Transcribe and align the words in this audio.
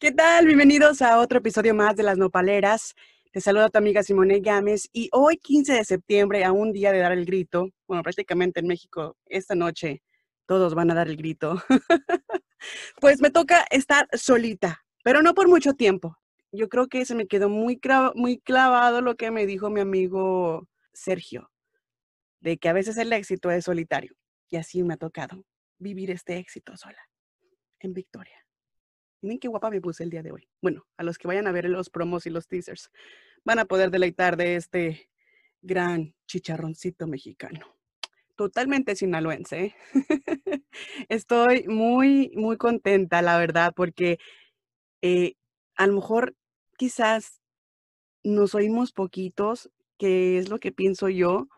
¿Qué 0.00 0.12
tal? 0.12 0.46
Bienvenidos 0.46 1.02
a 1.02 1.18
otro 1.18 1.40
episodio 1.40 1.74
más 1.74 1.94
de 1.94 2.02
Las 2.02 2.16
Nopaleras. 2.16 2.94
Te 3.32 3.40
saluda 3.42 3.68
tu 3.68 3.76
amiga 3.76 4.02
Simone 4.02 4.40
Gámez 4.40 4.88
y 4.94 5.10
hoy 5.12 5.36
15 5.36 5.74
de 5.74 5.84
septiembre, 5.84 6.42
a 6.42 6.52
un 6.52 6.72
día 6.72 6.90
de 6.90 7.00
dar 7.00 7.12
el 7.12 7.26
grito, 7.26 7.68
bueno, 7.86 8.02
prácticamente 8.02 8.60
en 8.60 8.66
México 8.66 9.18
esta 9.26 9.54
noche 9.54 10.02
todos 10.46 10.74
van 10.74 10.90
a 10.90 10.94
dar 10.94 11.08
el 11.08 11.18
grito, 11.18 11.62
pues 12.98 13.20
me 13.20 13.28
toca 13.28 13.66
estar 13.70 14.08
solita, 14.14 14.82
pero 15.04 15.20
no 15.20 15.34
por 15.34 15.48
mucho 15.48 15.74
tiempo. 15.74 16.16
Yo 16.50 16.70
creo 16.70 16.88
que 16.88 17.04
se 17.04 17.14
me 17.14 17.26
quedó 17.26 17.50
muy, 17.50 17.78
muy 18.14 18.38
clavado 18.38 19.02
lo 19.02 19.16
que 19.16 19.30
me 19.30 19.44
dijo 19.44 19.68
mi 19.68 19.80
amigo 19.80 20.66
Sergio, 20.94 21.50
de 22.40 22.56
que 22.56 22.70
a 22.70 22.72
veces 22.72 22.96
el 22.96 23.12
éxito 23.12 23.50
es 23.50 23.66
solitario 23.66 24.14
y 24.48 24.56
así 24.56 24.82
me 24.82 24.94
ha 24.94 24.96
tocado 24.96 25.44
vivir 25.78 26.10
este 26.10 26.38
éxito 26.38 26.74
sola 26.78 27.06
en 27.80 27.92
Victoria. 27.92 28.46
Miren 29.22 29.38
qué 29.38 29.48
guapa 29.48 29.70
me 29.70 29.80
puse 29.80 30.02
el 30.02 30.10
día 30.10 30.22
de 30.22 30.32
hoy. 30.32 30.48
Bueno, 30.62 30.86
a 30.96 31.02
los 31.02 31.18
que 31.18 31.28
vayan 31.28 31.46
a 31.46 31.52
ver 31.52 31.68
los 31.68 31.90
promos 31.90 32.26
y 32.26 32.30
los 32.30 32.48
teasers, 32.48 32.90
van 33.44 33.58
a 33.58 33.66
poder 33.66 33.90
deleitar 33.90 34.36
de 34.36 34.56
este 34.56 35.10
gran 35.62 36.14
chicharroncito 36.26 37.06
mexicano. 37.06 37.76
Totalmente 38.36 38.96
sinaloense. 38.96 39.64
¿eh? 39.64 39.74
Estoy 41.08 41.66
muy, 41.68 42.32
muy 42.34 42.56
contenta, 42.56 43.20
la 43.20 43.38
verdad, 43.38 43.74
porque 43.76 44.18
eh, 45.02 45.34
a 45.76 45.86
lo 45.86 45.94
mejor 45.94 46.34
quizás 46.78 47.42
nos 48.24 48.54
oímos 48.54 48.92
poquitos, 48.92 49.70
que 49.98 50.38
es 50.38 50.48
lo 50.48 50.58
que 50.58 50.72
pienso 50.72 51.10
yo, 51.10 51.48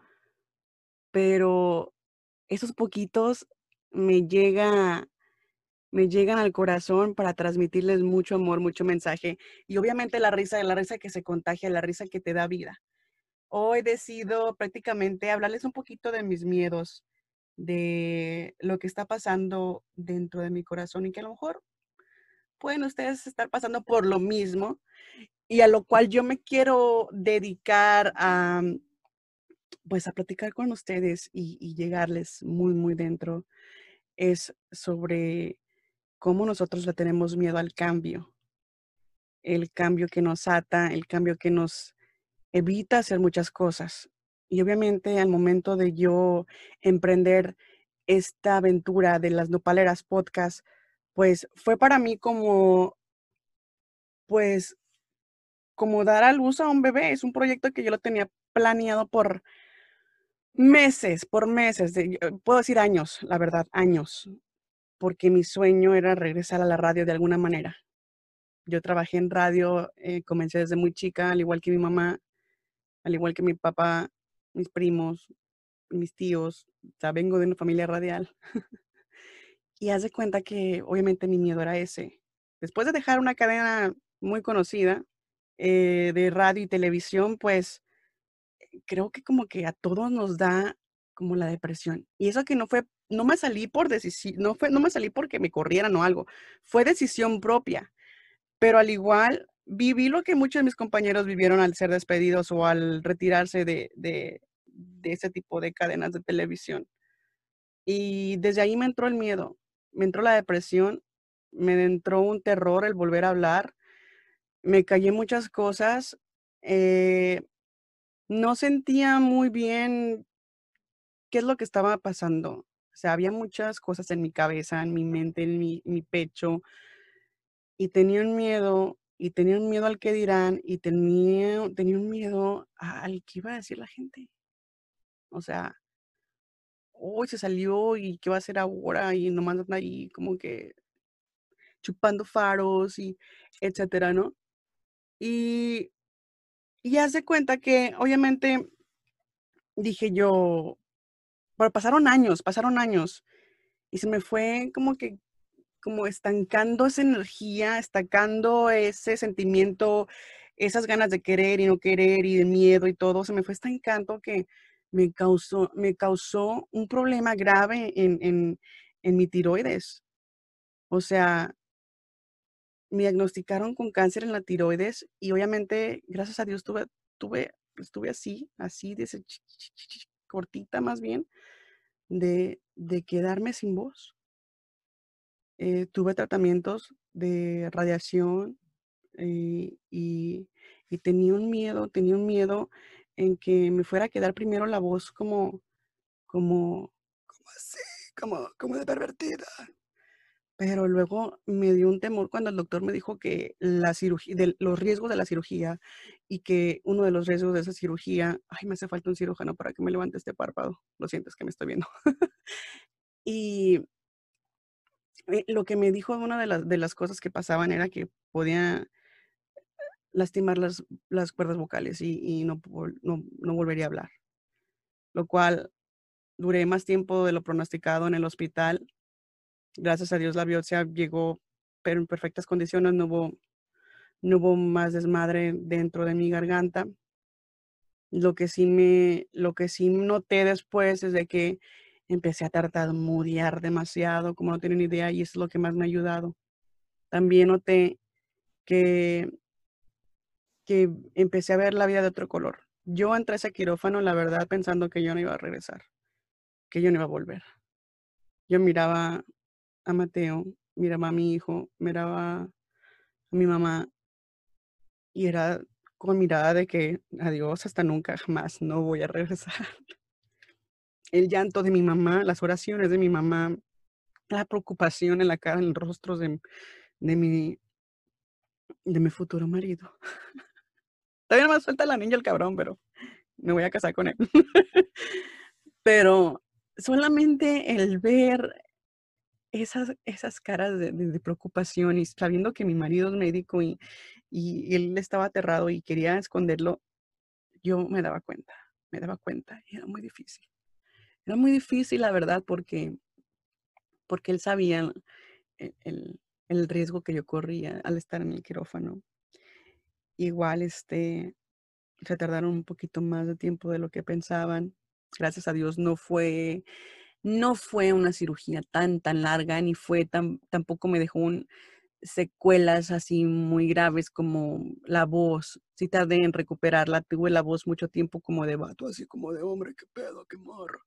pero 1.12 1.94
esos 2.48 2.72
poquitos 2.72 3.46
me 3.90 4.26
llega 4.26 5.08
me 5.92 6.08
llegan 6.08 6.38
al 6.38 6.52
corazón 6.52 7.14
para 7.14 7.34
transmitirles 7.34 8.02
mucho 8.02 8.34
amor, 8.34 8.60
mucho 8.60 8.84
mensaje 8.84 9.38
y 9.66 9.76
obviamente 9.76 10.18
la 10.18 10.30
risa, 10.30 10.60
la 10.64 10.74
risa 10.74 10.98
que 10.98 11.10
se 11.10 11.22
contagia, 11.22 11.70
la 11.70 11.82
risa 11.82 12.06
que 12.06 12.20
te 12.20 12.32
da 12.32 12.48
vida. 12.48 12.82
Hoy 13.48 13.82
decido 13.82 14.56
prácticamente 14.56 15.30
hablarles 15.30 15.64
un 15.64 15.72
poquito 15.72 16.10
de 16.10 16.22
mis 16.22 16.44
miedos, 16.44 17.04
de 17.56 18.56
lo 18.58 18.78
que 18.78 18.86
está 18.86 19.04
pasando 19.04 19.84
dentro 19.94 20.40
de 20.40 20.48
mi 20.48 20.64
corazón 20.64 21.04
y 21.04 21.12
que 21.12 21.20
a 21.20 21.24
lo 21.24 21.30
mejor 21.30 21.62
pueden 22.56 22.84
ustedes 22.84 23.26
estar 23.26 23.50
pasando 23.50 23.82
por 23.82 24.06
lo 24.06 24.18
mismo 24.18 24.80
y 25.46 25.60
a 25.60 25.68
lo 25.68 25.84
cual 25.84 26.08
yo 26.08 26.22
me 26.22 26.38
quiero 26.38 27.10
dedicar 27.12 28.14
a 28.16 28.62
pues 29.86 30.06
a 30.06 30.12
platicar 30.12 30.54
con 30.54 30.72
ustedes 30.72 31.28
y, 31.34 31.58
y 31.60 31.74
llegarles 31.74 32.42
muy 32.42 32.72
muy 32.72 32.94
dentro 32.94 33.44
es 34.16 34.54
sobre 34.70 35.58
cómo 36.22 36.46
nosotros 36.46 36.86
le 36.86 36.92
tenemos 36.92 37.36
miedo 37.36 37.58
al 37.58 37.74
cambio, 37.74 38.32
el 39.42 39.72
cambio 39.72 40.06
que 40.06 40.22
nos 40.22 40.46
ata, 40.46 40.92
el 40.92 41.08
cambio 41.08 41.36
que 41.36 41.50
nos 41.50 41.96
evita 42.52 42.98
hacer 42.98 43.18
muchas 43.18 43.50
cosas. 43.50 44.08
Y 44.48 44.62
obviamente 44.62 45.18
al 45.18 45.26
momento 45.26 45.74
de 45.74 45.94
yo 45.94 46.46
emprender 46.80 47.56
esta 48.06 48.58
aventura 48.58 49.18
de 49.18 49.30
las 49.30 49.50
Nopaleras 49.50 50.04
Podcast, 50.04 50.64
pues 51.12 51.48
fue 51.56 51.76
para 51.76 51.98
mí 51.98 52.16
como, 52.18 52.96
pues, 54.26 54.76
como 55.74 56.04
dar 56.04 56.22
a 56.22 56.32
luz 56.32 56.60
a 56.60 56.68
un 56.68 56.82
bebé. 56.82 57.10
Es 57.10 57.24
un 57.24 57.32
proyecto 57.32 57.72
que 57.72 57.82
yo 57.82 57.90
lo 57.90 57.98
tenía 57.98 58.30
planeado 58.52 59.08
por 59.08 59.42
meses, 60.52 61.26
por 61.26 61.48
meses, 61.48 61.94
puedo 62.44 62.58
decir 62.58 62.78
años, 62.78 63.18
la 63.22 63.38
verdad, 63.38 63.66
años 63.72 64.30
porque 65.02 65.30
mi 65.30 65.42
sueño 65.42 65.96
era 65.96 66.14
regresar 66.14 66.62
a 66.62 66.64
la 66.64 66.76
radio 66.76 67.04
de 67.04 67.10
alguna 67.10 67.36
manera. 67.36 67.76
Yo 68.66 68.80
trabajé 68.80 69.16
en 69.16 69.30
radio, 69.30 69.90
eh, 69.96 70.22
comencé 70.22 70.60
desde 70.60 70.76
muy 70.76 70.92
chica, 70.92 71.32
al 71.32 71.40
igual 71.40 71.60
que 71.60 71.72
mi 71.72 71.78
mamá, 71.78 72.20
al 73.02 73.12
igual 73.12 73.34
que 73.34 73.42
mi 73.42 73.54
papá, 73.54 74.10
mis 74.52 74.68
primos, 74.68 75.26
mis 75.90 76.14
tíos, 76.14 76.68
o 76.84 76.92
sea, 77.00 77.10
vengo 77.10 77.40
de 77.40 77.46
una 77.46 77.56
familia 77.56 77.88
radial. 77.88 78.30
y 79.80 79.88
haz 79.88 80.02
de 80.04 80.10
cuenta 80.12 80.40
que 80.40 80.82
obviamente 80.86 81.26
mi 81.26 81.36
miedo 81.36 81.60
era 81.60 81.76
ese. 81.76 82.20
Después 82.60 82.86
de 82.86 82.92
dejar 82.92 83.18
una 83.18 83.34
cadena 83.34 83.92
muy 84.20 84.40
conocida 84.40 85.02
eh, 85.58 86.12
de 86.14 86.30
radio 86.30 86.62
y 86.62 86.68
televisión, 86.68 87.38
pues 87.38 87.82
creo 88.86 89.10
que 89.10 89.24
como 89.24 89.46
que 89.46 89.66
a 89.66 89.72
todos 89.72 90.12
nos 90.12 90.38
da 90.38 90.76
como 91.12 91.34
la 91.34 91.46
depresión. 91.46 92.06
Y 92.18 92.28
eso 92.28 92.44
que 92.44 92.54
no 92.54 92.68
fue 92.68 92.84
no 93.12 93.24
me 93.24 93.36
salí 93.36 93.66
por 93.66 93.88
decisión, 93.88 94.34
no, 94.38 94.54
fue, 94.54 94.70
no 94.70 94.80
me 94.80 94.90
salí 94.90 95.10
porque 95.10 95.38
me 95.40 95.50
corrieran 95.50 95.94
o 95.96 96.04
algo, 96.04 96.26
fue 96.62 96.84
decisión 96.84 97.40
propia. 97.40 97.92
Pero 98.58 98.78
al 98.78 98.90
igual, 98.90 99.48
viví 99.66 100.08
lo 100.08 100.22
que 100.22 100.34
muchos 100.34 100.60
de 100.60 100.64
mis 100.64 100.76
compañeros 100.76 101.26
vivieron 101.26 101.60
al 101.60 101.74
ser 101.74 101.90
despedidos 101.90 102.50
o 102.52 102.66
al 102.66 103.02
retirarse 103.04 103.64
de, 103.64 103.90
de, 103.96 104.40
ese 105.04 105.30
tipo 105.30 105.60
de 105.60 105.72
cadenas 105.72 106.12
de 106.12 106.20
televisión. 106.20 106.86
Y 107.84 108.36
desde 108.38 108.60
ahí 108.60 108.76
me 108.76 108.86
entró 108.86 109.06
el 109.08 109.14
miedo, 109.14 109.58
me 109.92 110.04
entró 110.04 110.22
la 110.22 110.34
depresión, 110.34 111.02
me 111.50 111.84
entró 111.84 112.20
un 112.22 112.42
terror 112.42 112.84
el 112.84 112.94
volver 112.94 113.24
a 113.24 113.30
hablar, 113.30 113.74
me 114.62 114.84
callé 114.84 115.12
muchas 115.12 115.48
cosas, 115.48 116.18
eh, 116.62 117.42
no 118.28 118.54
sentía 118.54 119.18
muy 119.18 119.48
bien 119.48 120.24
qué 121.30 121.38
es 121.38 121.44
lo 121.44 121.56
que 121.56 121.64
estaba 121.64 121.98
pasando. 121.98 122.66
O 122.92 122.96
sea, 122.96 123.12
había 123.14 123.32
muchas 123.32 123.80
cosas 123.80 124.10
en 124.10 124.22
mi 124.22 124.30
cabeza, 124.32 124.82
en 124.82 124.92
mi 124.94 125.04
mente, 125.04 125.42
en 125.42 125.58
mi, 125.58 126.02
pecho, 126.02 126.62
y 127.78 127.88
tenía 127.88 128.22
un 128.22 128.36
miedo, 128.36 128.98
y 129.18 129.30
tenía 129.30 129.56
un 129.58 129.70
miedo 129.70 129.86
al 129.86 129.98
que 129.98 130.12
dirán, 130.12 130.60
y 130.64 130.78
tenía, 130.78 131.68
tenía 131.74 131.96
un 131.98 132.08
miedo 132.10 132.68
al 132.76 133.22
que 133.24 133.38
iba 133.40 133.52
a 133.52 133.56
decir 133.56 133.78
la 133.78 133.86
gente. 133.86 134.28
O 135.30 135.40
sea, 135.42 135.76
hoy 136.92 137.28
se 137.28 137.38
salió 137.38 137.96
y 137.96 138.18
qué 138.18 138.30
va 138.30 138.36
a 138.36 138.38
hacer 138.38 138.58
ahora, 138.58 139.14
y 139.14 139.30
nomás 139.30 139.58
anda 139.58 139.76
ahí 139.76 140.08
como 140.10 140.38
que 140.38 140.74
chupando 141.82 142.24
faros 142.24 142.98
y 142.98 143.18
etcétera, 143.60 144.12
¿no? 144.12 144.34
Y, 145.18 145.92
y 146.82 146.98
haz 146.98 147.12
de 147.12 147.24
cuenta 147.24 147.58
que 147.58 147.94
obviamente 147.98 148.68
dije 149.76 150.12
yo, 150.12 150.78
pero 151.62 151.70
pasaron 151.70 152.08
años, 152.08 152.42
pasaron 152.42 152.76
años. 152.76 153.24
Y 153.92 153.98
se 153.98 154.08
me 154.08 154.20
fue 154.20 154.72
como 154.74 154.96
que, 154.96 155.18
como 155.80 156.08
estancando 156.08 156.86
esa 156.86 157.02
energía, 157.02 157.78
estancando 157.78 158.68
ese 158.70 159.16
sentimiento, 159.16 160.08
esas 160.56 160.86
ganas 160.88 161.10
de 161.10 161.22
querer 161.22 161.60
y 161.60 161.66
no 161.66 161.78
querer 161.78 162.26
y 162.26 162.36
de 162.36 162.44
miedo 162.46 162.88
y 162.88 162.94
todo. 162.94 163.22
Se 163.22 163.32
me 163.32 163.44
fue 163.44 163.54
estancando 163.54 164.20
que 164.20 164.46
me 164.90 165.12
causó, 165.12 165.70
me 165.74 165.94
causó 165.94 166.68
un 166.72 166.88
problema 166.88 167.36
grave 167.36 167.92
en, 167.94 168.18
en, 168.22 168.58
en 169.04 169.16
mi 169.16 169.28
tiroides. 169.28 170.02
O 170.88 171.00
sea, 171.00 171.54
me 172.90 173.04
diagnosticaron 173.04 173.76
con 173.76 173.92
cáncer 173.92 174.24
en 174.24 174.32
la 174.32 174.40
tiroides 174.40 175.06
y 175.20 175.30
obviamente, 175.30 176.02
gracias 176.08 176.40
a 176.40 176.44
Dios, 176.44 176.64
tuve, 176.64 176.86
tuve, 177.18 177.52
estuve 177.76 178.10
así, 178.10 178.50
así, 178.58 178.96
de 178.96 179.04
ese 179.04 179.24
cortita 180.32 180.80
más 180.80 181.00
bien, 181.00 181.26
de, 182.12 182.60
de 182.74 183.02
quedarme 183.02 183.52
sin 183.52 183.74
voz. 183.74 184.14
Eh, 185.58 185.86
tuve 185.86 186.14
tratamientos 186.14 186.94
de 187.12 187.70
radiación 187.72 188.58
eh, 189.14 189.76
y, 189.90 190.48
y, 190.88 190.98
tenía 190.98 191.34
un 191.34 191.50
miedo, 191.50 191.88
tenía 191.88 192.16
un 192.16 192.26
miedo 192.26 192.70
en 193.16 193.36
que 193.36 193.70
me 193.70 193.84
fuera 193.84 194.06
a 194.06 194.08
quedar 194.08 194.34
primero 194.34 194.66
la 194.66 194.78
voz 194.78 195.12
como, 195.12 195.60
como, 196.26 196.92
como 197.26 197.50
así, 197.56 197.78
como, 198.18 198.48
como 198.58 198.76
de 198.76 198.86
pervertida. 198.86 199.46
Pero 200.64 200.86
luego 200.86 201.40
me 201.44 201.72
dio 201.72 201.88
un 201.88 201.98
temor 201.98 202.30
cuando 202.30 202.48
el 202.48 202.54
doctor 202.54 202.82
me 202.84 202.92
dijo 202.92 203.18
que 203.18 203.56
la 203.58 203.94
cirugía, 203.94 204.36
de 204.36 204.54
los 204.60 204.78
riesgos 204.78 205.10
de 205.10 205.16
la 205.16 205.26
cirugía 205.26 205.80
y 206.28 206.38
que 206.38 206.80
uno 206.84 207.02
de 207.02 207.10
los 207.10 207.26
riesgos 207.26 207.52
de 207.52 207.58
esa 207.58 207.72
cirugía, 207.72 208.38
ay, 208.48 208.68
me 208.68 208.74
hace 208.74 208.86
falta 208.86 209.10
un 209.10 209.16
cirujano 209.16 209.56
para 209.56 209.72
que 209.72 209.82
me 209.82 209.90
levante 209.90 210.18
este 210.18 210.34
párpado. 210.34 210.78
Lo 210.98 211.08
siento, 211.08 211.30
es 211.30 211.34
que 211.34 211.42
me 211.42 211.50
estoy 211.50 211.66
viendo. 211.66 211.88
y 213.24 213.80
eh, 215.26 215.44
lo 215.48 215.64
que 215.64 215.74
me 215.74 215.90
dijo 215.90 216.16
una 216.16 216.38
de 216.38 216.46
las, 216.46 216.68
de 216.68 216.76
las 216.78 216.94
cosas 216.94 217.18
que 217.18 217.28
pasaban 217.28 217.72
era 217.72 217.88
que 217.88 218.06
podía 218.30 218.86
lastimar 220.12 220.58
las, 220.58 220.84
las 221.08 221.32
cuerdas 221.32 221.56
vocales 221.56 222.00
y, 222.00 222.20
y 222.22 222.44
no, 222.44 222.62
no, 223.02 223.20
no 223.40 223.54
volvería 223.54 223.86
a 223.86 223.88
hablar. 223.88 224.10
Lo 225.12 225.26
cual 225.26 225.72
duré 226.38 226.66
más 226.66 226.84
tiempo 226.84 227.26
de 227.26 227.32
lo 227.32 227.42
pronosticado 227.42 228.06
en 228.06 228.14
el 228.14 228.24
hospital 228.24 228.86
gracias 229.76 230.12
a 230.12 230.18
Dios 230.18 230.36
la 230.36 230.44
biopsia 230.44 230.84
llegó 230.84 231.40
pero 231.82 232.00
en 232.00 232.06
perfectas 232.06 232.46
condiciones, 232.46 232.94
no 232.94 233.06
hubo, 233.06 233.32
no 234.22 234.38
hubo 234.38 234.56
más 234.56 234.92
desmadre 234.92 235.52
dentro 235.54 236.04
de 236.04 236.14
mi 236.14 236.30
garganta. 236.30 236.86
Lo 238.10 238.34
que 238.34 238.48
sí 238.48 238.66
me, 238.66 239.26
lo 239.32 239.54
que 239.54 239.68
sí 239.68 239.88
noté 239.88 240.44
después 240.44 241.02
es 241.02 241.12
de 241.12 241.26
que 241.26 241.58
empecé 242.08 242.44
a 242.44 242.50
tartamudear 242.50 243.60
demasiado, 243.60 244.34
como 244.34 244.50
no 244.50 244.58
tienen 244.58 244.80
idea, 244.80 245.10
y 245.10 245.22
eso 245.22 245.32
es 245.32 245.36
lo 245.36 245.48
que 245.48 245.58
más 245.58 245.74
me 245.74 245.84
ha 245.84 245.86
ayudado. 245.86 246.36
También 247.08 247.48
noté 247.48 247.98
que, 248.64 249.30
que 250.64 250.90
empecé 251.14 251.54
a 251.54 251.56
ver 251.58 251.74
la 251.74 251.86
vida 251.86 252.02
de 252.02 252.08
otro 252.08 252.28
color. 252.28 252.64
Yo 252.84 253.16
entré 253.16 253.34
a 253.34 253.36
ese 253.36 253.52
quirófano, 253.52 254.00
la 254.00 254.14
verdad, 254.14 254.46
pensando 254.46 254.90
que 254.90 255.02
yo 255.02 255.14
no 255.14 255.20
iba 255.20 255.34
a 255.34 255.38
regresar, 255.38 255.84
que 256.68 256.82
yo 256.82 256.90
no 256.90 256.96
iba 256.96 257.04
a 257.04 257.06
volver. 257.06 257.42
Yo 258.48 258.60
miraba 258.60 259.24
a 259.84 259.92
Mateo, 259.92 260.44
miraba 260.74 261.08
a 261.08 261.12
mi 261.12 261.34
hijo, 261.34 261.70
miraba 261.78 262.42
a 262.42 262.48
mi 263.30 263.46
mamá 263.46 263.88
y 265.12 265.26
era 265.26 265.60
con 265.98 266.18
mirada 266.18 266.54
de 266.54 266.66
que 266.66 267.00
adiós, 267.20 267.64
hasta 267.66 267.84
nunca, 267.84 268.16
jamás, 268.16 268.60
no 268.60 268.82
voy 268.82 269.02
a 269.02 269.06
regresar. 269.06 269.54
El 271.12 271.28
llanto 271.28 271.62
de 271.62 271.70
mi 271.70 271.82
mamá, 271.82 272.24
las 272.24 272.42
oraciones 272.42 272.90
de 272.90 272.98
mi 272.98 273.08
mamá, 273.08 273.56
la 274.28 274.44
preocupación 274.44 275.20
en 275.20 275.28
la 275.28 275.36
cara, 275.36 275.60
en 275.60 275.66
los 275.66 275.74
rostros 275.74 276.18
de, 276.18 276.40
de 276.98 277.16
mi, 277.16 277.58
de 278.84 279.00
mi 279.00 279.10
futuro 279.10 279.46
marido. 279.46 279.92
Todavía 281.28 281.46
no 281.46 281.54
me 281.54 281.60
suelta 281.60 281.86
la 281.86 281.96
niña 281.96 282.16
el 282.16 282.22
cabrón, 282.22 282.56
pero 282.56 282.78
me 283.36 283.52
voy 283.52 283.62
a 283.62 283.70
casar 283.70 283.92
con 283.94 284.08
él. 284.08 284.16
pero 285.82 286.42
solamente 286.76 287.72
el 287.74 287.98
ver 287.98 288.61
esas, 289.52 289.92
esas 290.06 290.40
caras 290.40 290.78
de, 290.78 291.20
preocupación 291.20 291.98
y 291.98 292.06
sabiendo 292.06 292.52
que 292.52 292.64
mi 292.64 292.74
marido 292.74 293.08
es 293.08 293.14
médico 293.14 293.62
y, 293.62 293.78
y 294.30 294.74
él 294.74 294.96
estaba 294.98 295.26
aterrado 295.26 295.70
y 295.70 295.82
quería 295.82 296.18
esconderlo, 296.18 296.80
yo 297.62 297.86
me 297.88 298.02
daba 298.02 298.20
cuenta, 298.20 298.54
me 298.90 298.98
daba 298.98 299.16
cuenta 299.18 299.62
y 299.66 299.76
era 299.76 299.86
muy 299.86 300.00
difícil. 300.00 300.42
Era 301.24 301.36
muy 301.36 301.52
difícil, 301.52 302.00
la 302.00 302.10
verdad, 302.10 302.42
porque, 302.44 302.96
porque 304.08 304.32
él 304.32 304.40
sabía 304.40 304.92
el, 305.58 306.20
el, 306.48 306.68
riesgo 306.68 307.02
que 307.02 307.14
yo 307.14 307.24
corría 307.24 307.80
al 307.84 307.96
estar 307.96 308.22
en 308.22 308.32
el 308.32 308.42
quirófano. 308.42 309.00
Igual, 310.16 310.62
este, 310.62 311.36
se 312.04 312.16
tardaron 312.16 312.50
un 312.50 312.64
poquito 312.64 313.00
más 313.00 313.26
de 313.26 313.36
tiempo 313.36 313.70
de 313.70 313.78
lo 313.78 313.88
que 313.88 314.02
pensaban. 314.02 314.74
Gracias 315.16 315.46
a 315.46 315.52
Dios 315.52 315.78
no 315.78 315.96
fue, 315.96 316.64
no 317.22 317.54
fue 317.54 317.92
una 317.92 318.12
cirugía 318.12 318.62
tan, 318.70 319.00
tan 319.00 319.22
larga, 319.22 319.60
ni 319.60 319.74
fue 319.74 320.04
tan, 320.04 320.40
tampoco 320.50 320.88
me 320.88 320.98
dejó 320.98 321.30
secuelas 322.02 322.90
así 322.90 323.24
muy 323.24 323.68
graves 323.68 324.10
como 324.10 324.64
la 324.84 325.04
voz. 325.04 325.60
Sí 325.74 325.88
tardé 325.88 326.24
en 326.24 326.32
recuperarla, 326.32 327.02
tuve 327.02 327.30
la 327.30 327.42
voz 327.42 327.66
mucho 327.66 327.88
tiempo 327.88 328.20
como 328.20 328.46
de 328.46 328.56
vato, 328.56 328.86
así 328.86 329.06
como 329.06 329.32
de 329.32 329.42
hombre, 329.42 329.74
qué 329.76 329.86
pedo, 329.92 330.26
qué 330.26 330.36
morro. 330.36 330.80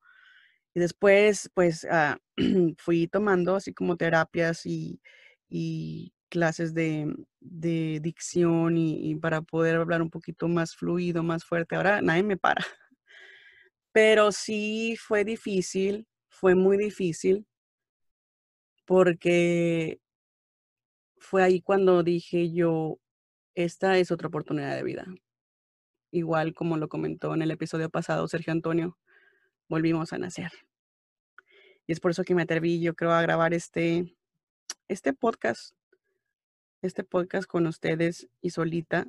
Y 0.75 0.79
después, 0.81 1.49
pues, 1.53 1.87
ah, 1.89 2.17
fui 2.79 3.07
tomando 3.07 3.55
así 3.55 3.73
como 3.73 3.97
terapias 3.97 4.65
y, 4.65 5.01
clases 6.29 6.73
de, 6.73 7.15
dicción 8.01 8.77
y, 8.77 9.15
para 9.15 9.41
poder 9.41 9.77
hablar 9.77 10.01
un 10.01 10.09
poquito 10.09 10.47
más 10.49 10.75
fluido, 10.75 11.23
más 11.23 11.45
fuerte. 11.45 11.75
Ahora 11.75 12.01
nadie 12.01 12.23
me 12.23 12.37
para. 12.37 12.61
Pero 13.93 14.31
sí 14.33 14.97
fue 14.99 15.23
difícil, 15.23 16.07
fue 16.35 16.53
muy 16.53 16.77
difícil, 16.77 17.45
porque 18.85 20.01
fue 21.17 21.41
ahí 21.41 21.61
cuando 21.61 22.03
dije 22.03 22.51
yo, 22.51 22.99
esta 23.55 23.97
es 23.97 24.11
otra 24.11 24.27
oportunidad 24.27 24.75
de 24.75 24.83
vida. 24.83 25.05
Igual 26.11 26.53
como 26.53 26.75
lo 26.75 26.89
comentó 26.89 27.33
en 27.33 27.41
el 27.41 27.51
episodio 27.51 27.89
pasado 27.89 28.27
Sergio 28.27 28.51
Antonio, 28.51 28.97
volvimos 29.69 30.11
a 30.11 30.17
nacer. 30.17 30.51
Y 31.87 31.93
es 31.93 32.01
por 32.01 32.11
eso 32.11 32.25
que 32.25 32.35
me 32.35 32.41
atreví, 32.41 32.81
yo 32.81 32.95
creo, 32.95 33.11
a 33.11 33.21
grabar 33.21 33.53
este, 33.53 34.13
este 34.89 35.13
podcast, 35.13 35.73
este 36.81 37.05
podcast 37.05 37.47
con 37.47 37.65
ustedes 37.65 38.27
y 38.41 38.49
solita. 38.49 39.07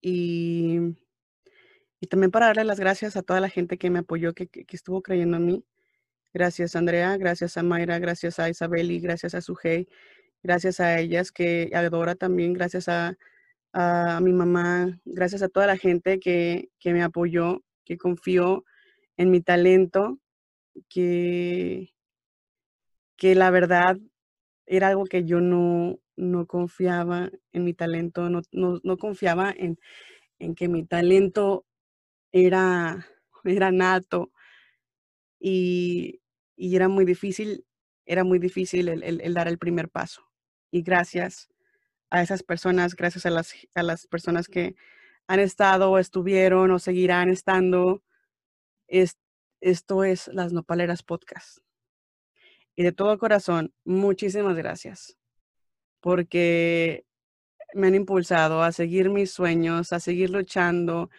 Y, 0.00 0.96
y 2.00 2.06
también 2.08 2.30
para 2.30 2.46
darle 2.46 2.64
las 2.64 2.80
gracias 2.80 3.16
a 3.16 3.22
toda 3.22 3.40
la 3.40 3.48
gente 3.48 3.78
que 3.78 3.90
me 3.90 4.00
apoyó, 4.00 4.34
que, 4.34 4.48
que, 4.48 4.64
estuvo 4.68 5.02
creyendo 5.02 5.36
en 5.38 5.46
mí. 5.46 5.64
Gracias 6.34 6.76
Andrea, 6.76 7.16
gracias 7.16 7.56
a 7.56 7.62
Mayra, 7.62 7.98
gracias 7.98 8.38
a 8.38 8.50
Isabel 8.50 8.90
y 8.90 9.00
gracias 9.00 9.34
a 9.34 9.40
Sujei 9.40 9.88
gracias 10.46 10.80
a 10.80 10.98
ellas 11.00 11.32
que 11.32 11.70
adora 11.74 12.14
también, 12.14 12.52
gracias 12.52 12.88
a, 12.88 13.16
mi 14.22 14.32
mamá, 14.32 14.98
gracias 15.04 15.42
a 15.42 15.50
toda 15.50 15.66
la 15.66 15.76
gente 15.76 16.18
que, 16.18 16.70
me 16.84 17.02
apoyó, 17.02 17.62
que 17.84 17.98
confió 17.98 18.64
en 19.18 19.30
mi 19.30 19.42
talento, 19.42 20.18
que, 20.88 21.92
que 23.16 23.34
la 23.34 23.50
verdad 23.50 23.98
era 24.64 24.88
algo 24.88 25.04
que 25.04 25.24
yo 25.24 25.42
no, 25.42 25.98
no 26.16 26.46
confiaba 26.46 27.30
en 27.52 27.64
mi 27.64 27.74
talento, 27.74 28.30
no, 28.30 28.40
no, 28.50 28.96
confiaba 28.96 29.52
en, 29.54 29.78
en, 30.38 30.54
que 30.54 30.68
mi 30.68 30.86
talento 30.86 31.65
era, 32.32 33.06
era 33.44 33.72
nato 33.72 34.32
y, 35.38 36.20
y, 36.56 36.76
era 36.76 36.88
muy 36.88 37.04
difícil, 37.04 37.66
era 38.04 38.24
muy 38.24 38.38
difícil 38.38 38.88
el 38.88 39.34
dar 39.34 39.48
el 39.48 39.58
primer 39.58 39.88
paso 39.88 40.26
y 40.70 40.82
gracias 40.82 41.48
a 42.10 42.22
esas 42.22 42.42
personas, 42.42 42.94
gracias 42.94 43.26
a 43.26 43.30
las, 43.30 43.54
a 43.74 43.82
las 43.82 44.06
personas 44.06 44.48
que 44.48 44.76
han 45.26 45.40
estado, 45.40 45.98
estuvieron 45.98 46.70
o 46.70 46.78
seguirán 46.78 47.30
estando. 47.30 48.02
Es, 48.86 49.18
esto 49.60 50.04
es 50.04 50.28
Las 50.28 50.52
Nopaleras 50.52 51.02
Podcast. 51.02 51.58
Y 52.76 52.82
de 52.82 52.92
todo 52.92 53.18
corazón, 53.18 53.72
muchísimas 53.84 54.54
gracias, 54.56 55.16
porque 56.00 57.06
me 57.74 57.88
han 57.88 57.94
impulsado 57.94 58.62
a 58.62 58.70
seguir 58.70 59.08
mis 59.10 59.32
sueños, 59.32 59.92
a 59.92 60.00
seguir 60.00 60.30
luchando, 60.30 61.10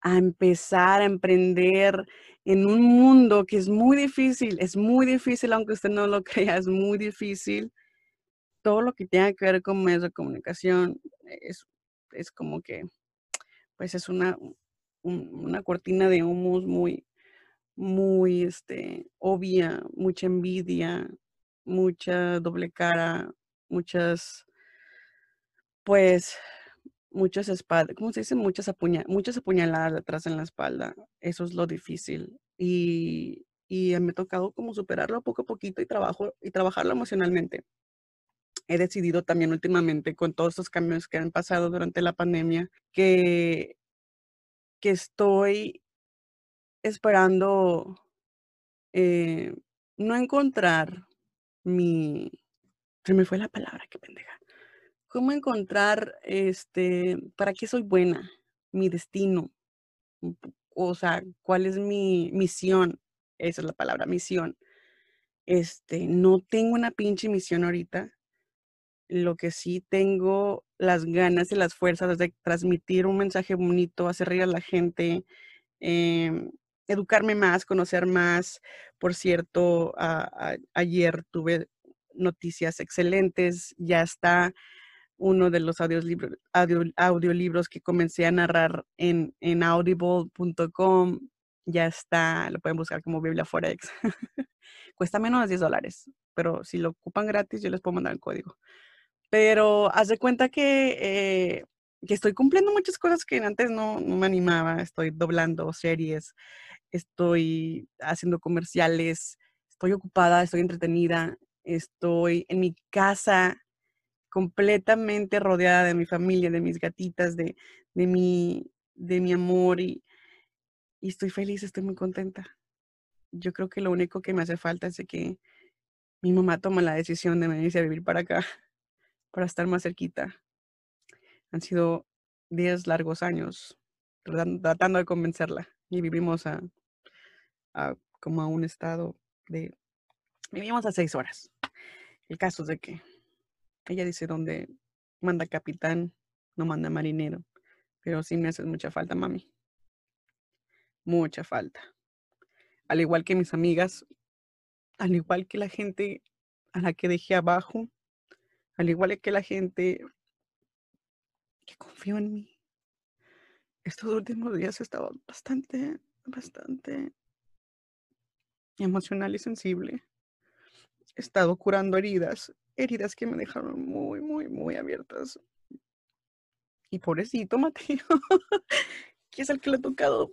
a 0.00 0.16
empezar 0.18 1.02
a 1.02 1.04
emprender 1.04 2.06
en 2.44 2.66
un 2.66 2.82
mundo 2.82 3.44
que 3.46 3.56
es 3.58 3.68
muy 3.68 3.96
difícil, 3.96 4.58
es 4.60 4.76
muy 4.76 5.06
difícil, 5.06 5.52
aunque 5.52 5.74
usted 5.74 5.90
no 5.90 6.06
lo 6.06 6.22
crea, 6.24 6.56
es 6.56 6.68
muy 6.68 6.98
difícil 6.98 7.72
todo 8.62 8.82
lo 8.82 8.92
que 8.92 9.06
tenga 9.06 9.32
que 9.32 9.44
ver 9.44 9.62
con 9.62 9.82
medios 9.82 10.02
de 10.02 10.10
comunicación 10.10 11.00
es, 11.40 11.66
es 12.12 12.30
como 12.30 12.60
que, 12.60 12.84
pues 13.76 13.94
es 13.94 14.08
una, 14.08 14.36
una 15.02 15.62
cortina 15.62 16.08
de 16.08 16.22
humus 16.22 16.66
muy, 16.66 17.06
muy 17.76 18.42
este, 18.42 19.06
obvia, 19.18 19.82
mucha 19.94 20.26
envidia, 20.26 21.08
mucha 21.64 22.40
doble 22.40 22.70
cara, 22.70 23.30
muchas, 23.68 24.44
pues, 25.84 26.36
muchas 27.18 27.48
espadas, 27.48 27.94
¿cómo 27.96 28.12
se 28.12 28.20
dice? 28.20 28.34
Muchas, 28.34 28.68
apuña 28.68 29.04
muchas 29.08 29.36
apuñaladas 29.36 29.94
detrás 29.94 30.26
en 30.26 30.36
la 30.36 30.44
espalda. 30.44 30.94
Eso 31.20 31.44
es 31.44 31.54
lo 31.54 31.66
difícil. 31.66 32.38
Y, 32.58 33.46
y 33.68 33.98
me 34.00 34.12
ha 34.12 34.14
tocado 34.14 34.52
como 34.52 34.74
superarlo 34.74 35.22
poco 35.22 35.42
a 35.42 35.46
poquito 35.46 35.82
y, 35.82 35.86
trabajo, 35.86 36.34
y 36.40 36.50
trabajarlo 36.50 36.92
emocionalmente 36.92 37.64
he 38.68 38.78
decidido 38.78 39.24
también 39.24 39.50
últimamente 39.52 40.14
con 40.14 40.34
todos 40.34 40.50
estos 40.50 40.70
cambios 40.70 41.08
que 41.08 41.16
han 41.16 41.32
pasado 41.32 41.70
durante 41.70 42.02
la 42.02 42.12
pandemia 42.12 42.70
que, 42.92 43.76
que 44.80 44.90
estoy 44.90 45.82
esperando 46.82 47.96
eh, 48.92 49.54
no 49.96 50.16
encontrar 50.16 51.06
mi... 51.64 52.30
Se 53.04 53.14
me 53.14 53.24
fue 53.24 53.38
la 53.38 53.48
palabra, 53.48 53.86
qué 53.90 53.98
pendeja. 53.98 54.37
¿Cómo 55.08 55.32
encontrar, 55.32 56.16
este, 56.22 57.16
para 57.36 57.54
qué 57.54 57.66
soy 57.66 57.80
buena? 57.82 58.30
Mi 58.72 58.90
destino. 58.90 59.50
O 60.74 60.94
sea, 60.94 61.22
¿cuál 61.42 61.66
es 61.66 61.78
mi 61.78 62.30
misión? 62.32 63.00
Esa 63.38 63.62
es 63.62 63.66
la 63.66 63.72
palabra, 63.72 64.04
misión. 64.06 64.56
Este, 65.46 66.06
no 66.06 66.40
tengo 66.40 66.74
una 66.74 66.90
pinche 66.90 67.28
misión 67.28 67.64
ahorita 67.64 68.12
lo 69.08 69.36
que 69.36 69.50
sí 69.50 69.82
tengo 69.88 70.64
las 70.78 71.04
ganas 71.06 71.50
y 71.52 71.56
las 71.56 71.74
fuerzas 71.74 72.18
de 72.18 72.34
transmitir 72.42 73.06
un 73.06 73.16
mensaje 73.18 73.54
bonito, 73.54 74.06
hacer 74.08 74.28
reír 74.28 74.42
a 74.42 74.46
la 74.46 74.60
gente, 74.60 75.24
em, 75.80 76.50
educarme 76.88 77.34
más, 77.34 77.64
conocer 77.64 78.06
más. 78.06 78.60
Por 78.98 79.14
cierto, 79.14 79.94
ayer 80.74 81.24
tuve 81.30 81.68
noticias 82.14 82.80
excelentes, 82.80 83.74
ya 83.78 84.02
está 84.02 84.52
uno 85.18 85.50
de 85.50 85.60
los 85.60 85.80
audiolibros, 85.80 86.38
audiolibros 86.96 87.68
que 87.68 87.80
comencé 87.80 88.24
a 88.24 88.32
narrar 88.32 88.84
en, 88.96 89.34
en 89.40 89.62
audible.com, 89.62 91.18
ya 91.66 91.86
está, 91.86 92.50
lo 92.50 92.60
pueden 92.60 92.76
buscar 92.76 93.02
como 93.02 93.20
Biblia 93.20 93.44
Forex. 93.44 93.90
Cuesta 94.94 95.18
menos 95.18 95.42
de 95.42 95.48
10 95.48 95.60
dólares, 95.60 96.10
pero 96.34 96.64
si 96.64 96.78
lo 96.78 96.90
ocupan 96.90 97.26
gratis, 97.26 97.62
yo 97.62 97.70
les 97.70 97.80
puedo 97.80 97.94
mandar 97.94 98.14
el 98.14 98.20
código. 98.20 98.56
Pero 99.30 99.94
haz 99.94 100.08
de 100.08 100.18
cuenta 100.18 100.48
que, 100.48 100.96
eh, 101.00 101.64
que 102.06 102.14
estoy 102.14 102.32
cumpliendo 102.32 102.72
muchas 102.72 102.96
cosas 102.96 103.24
que 103.24 103.38
antes 103.38 103.70
no, 103.70 104.00
no, 104.00 104.16
me 104.16 104.26
animaba. 104.26 104.80
Estoy 104.80 105.10
doblando 105.10 105.72
series, 105.72 106.34
estoy 106.90 107.88
haciendo 108.00 108.38
comerciales, 108.38 109.38
estoy 109.68 109.92
ocupada, 109.92 110.42
estoy 110.42 110.60
entretenida, 110.60 111.36
estoy 111.64 112.46
en 112.48 112.60
mi 112.60 112.74
casa 112.90 113.58
completamente 114.38 115.40
rodeada 115.40 115.82
de 115.82 115.94
mi 115.94 116.06
familia, 116.06 116.48
de 116.48 116.60
mis 116.60 116.78
gatitas, 116.78 117.34
de, 117.34 117.56
de, 117.92 118.06
mi, 118.06 118.70
de 118.94 119.20
mi 119.20 119.32
amor 119.32 119.80
y, 119.80 120.04
y 121.00 121.08
estoy 121.08 121.28
feliz, 121.28 121.64
estoy 121.64 121.82
muy 121.82 121.96
contenta. 121.96 122.56
Yo 123.32 123.52
creo 123.52 123.68
que 123.68 123.80
lo 123.80 123.90
único 123.90 124.22
que 124.22 124.32
me 124.32 124.42
hace 124.42 124.56
falta 124.56 124.86
es 124.86 125.02
que 125.08 125.40
mi 126.22 126.32
mamá 126.32 126.58
tome 126.58 126.82
la 126.82 126.94
decisión 126.94 127.40
de 127.40 127.48
venirse 127.48 127.80
a 127.80 127.82
vivir 127.82 128.04
para 128.04 128.20
acá, 128.20 128.46
para 129.32 129.44
estar 129.44 129.66
más 129.66 129.82
cerquita. 129.82 130.40
Han 131.50 131.60
sido 131.60 132.06
10 132.50 132.86
largos 132.86 133.24
años 133.24 133.76
tratando 134.22 135.00
de 135.00 135.04
convencerla 135.04 135.68
y 135.90 136.00
vivimos 136.00 136.46
a, 136.46 136.62
a 137.74 137.96
como 138.20 138.40
a 138.42 138.46
un 138.46 138.62
estado 138.62 139.16
de... 139.48 139.74
Vivimos 140.52 140.86
a 140.86 140.92
seis 140.92 141.16
horas. 141.16 141.50
El 142.28 142.38
caso 142.38 142.62
es 142.62 142.68
de 142.68 142.78
que 142.78 143.02
ella 143.88 144.04
dice 144.04 144.26
donde 144.26 144.68
manda 145.20 145.46
capitán, 145.46 146.12
no 146.56 146.66
manda 146.66 146.90
marinero. 146.90 147.44
Pero 148.00 148.22
sí 148.22 148.36
me 148.36 148.48
hace 148.48 148.62
mucha 148.64 148.90
falta, 148.90 149.14
mami. 149.14 149.50
Mucha 151.04 151.44
falta. 151.44 151.80
Al 152.86 153.00
igual 153.00 153.24
que 153.24 153.34
mis 153.34 153.54
amigas, 153.54 154.06
al 154.98 155.14
igual 155.14 155.46
que 155.46 155.58
la 155.58 155.68
gente 155.68 156.22
a 156.72 156.80
la 156.80 156.92
que 156.92 157.08
dejé 157.08 157.34
abajo, 157.34 157.88
al 158.76 158.90
igual 158.90 159.18
que 159.20 159.30
la 159.30 159.42
gente 159.42 160.00
que 161.66 161.76
confió 161.76 162.18
en 162.18 162.32
mí. 162.32 162.58
Estos 163.84 164.12
últimos 164.12 164.56
días 164.56 164.80
he 164.80 164.82
estado 164.82 165.10
bastante, 165.26 165.98
bastante 166.24 167.12
emocional 168.78 169.34
y 169.34 169.38
sensible. 169.38 170.04
He 171.16 171.20
estado 171.20 171.56
curando 171.56 171.96
heridas, 171.96 172.54
heridas 172.78 173.14
que 173.14 173.26
me 173.26 173.36
dejaron 173.36 173.84
muy, 173.84 174.20
muy, 174.20 174.48
muy 174.48 174.76
abiertas. 174.76 175.38
Y 176.90 177.00
pobrecito 177.00 177.58
Mateo, 177.58 177.98
que 179.30 179.42
es 179.42 179.50
el 179.50 179.60
que 179.60 179.70
le 179.70 179.76
ha 179.76 179.80
tocado 179.80 180.32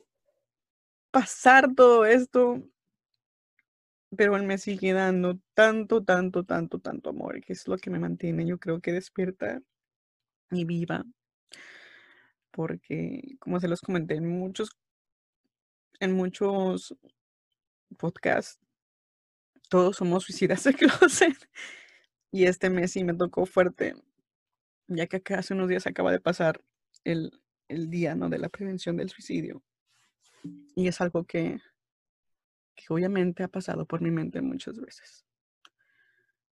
pasar 1.12 1.74
todo 1.76 2.06
esto, 2.06 2.62
pero 4.16 4.38
él 4.38 4.44
me 4.44 4.58
sigue 4.58 4.94
dando 4.94 5.40
tanto, 5.54 6.04
tanto, 6.04 6.44
tanto, 6.44 6.80
tanto 6.80 7.10
amor, 7.10 7.42
que 7.42 7.54
es 7.54 7.68
lo 7.68 7.78
que 7.78 7.90
me 7.90 8.00
mantiene, 8.00 8.46
yo 8.46 8.58
creo 8.60 8.80
que 8.80 8.94
despierta 8.94 9.62
y 10.52 10.66
viva. 10.66 11.04
Porque, 12.52 13.36
como 13.40 13.60
se 13.60 13.68
los 13.68 13.82
comenté 13.82 14.16
en 14.16 14.28
muchos, 14.28 14.70
en 16.00 16.14
muchos 16.14 16.96
podcast, 17.98 18.62
todos 19.70 19.98
somos 19.98 20.24
suicidas 20.24 20.64
de 20.64 20.74
closet. 20.76 21.36
Y 22.36 22.48
este 22.48 22.70
mes 22.70 22.92
sí 22.92 23.06
me 23.06 23.14
tocó 23.14 23.46
fuerte, 23.46 23.96
ya 24.90 25.08
que 25.08 25.16
acá 25.16 25.40
hace 25.40 25.54
unos 25.54 25.70
días 25.70 25.88
acaba 25.88 26.12
de 26.12 26.20
pasar 26.20 26.62
el, 27.06 27.32
el 27.70 27.90
día 27.90 28.14
¿no? 28.14 28.28
de 28.28 28.40
la 28.40 28.50
prevención 28.50 28.98
del 28.98 29.10
suicidio. 29.10 29.64
Y 30.76 30.90
es 30.90 31.00
algo 31.00 31.24
que, 31.24 31.62
que 32.76 32.86
obviamente 32.90 33.44
ha 33.44 33.48
pasado 33.48 33.86
por 33.86 34.02
mi 34.02 34.12
mente 34.12 34.42
muchas 34.42 34.78
veces. 34.82 35.26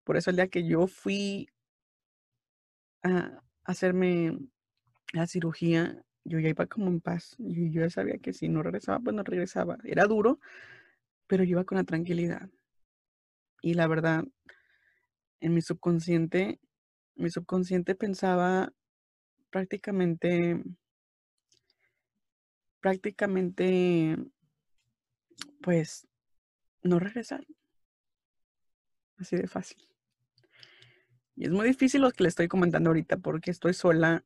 Por 0.05 0.15
eso 0.15 0.29
el 0.29 0.37
día 0.37 0.47
que 0.47 0.65
yo 0.65 0.87
fui 0.87 1.49
a 3.01 3.43
hacerme 3.65 4.39
la 5.11 5.27
cirugía, 5.27 6.01
yo 6.23 6.39
ya 6.39 6.47
iba 6.47 6.65
como 6.65 6.87
en 6.87 7.01
paz. 7.01 7.35
Yo, 7.39 7.61
yo 7.67 7.81
ya 7.81 7.89
sabía 7.89 8.19
que 8.19 8.31
si 8.31 8.47
no 8.47 8.63
regresaba, 8.63 9.01
pues 9.01 9.17
no 9.17 9.23
regresaba. 9.23 9.79
Era 9.83 10.05
duro, 10.05 10.39
pero 11.27 11.43
yo 11.43 11.49
iba 11.49 11.65
con 11.65 11.77
la 11.77 11.83
tranquilidad. 11.83 12.49
Y 13.61 13.73
la 13.73 13.87
verdad, 13.87 14.23
en 15.43 15.53
mi 15.53 15.61
subconsciente, 15.61 16.59
mi 17.15 17.29
subconsciente 17.29 17.95
pensaba 17.95 18.71
prácticamente, 19.49 20.63
prácticamente, 22.79 24.17
pues, 25.61 26.07
no 26.81 26.97
regresar. 26.99 27.45
Así 29.17 29.35
de 29.35 29.47
fácil. 29.47 29.85
Y 31.35 31.45
es 31.45 31.51
muy 31.51 31.67
difícil 31.67 32.01
lo 32.01 32.11
que 32.11 32.23
le 32.23 32.29
estoy 32.29 32.47
comentando 32.47 32.89
ahorita 32.89 33.17
porque 33.17 33.51
estoy 33.51 33.73
sola, 33.73 34.23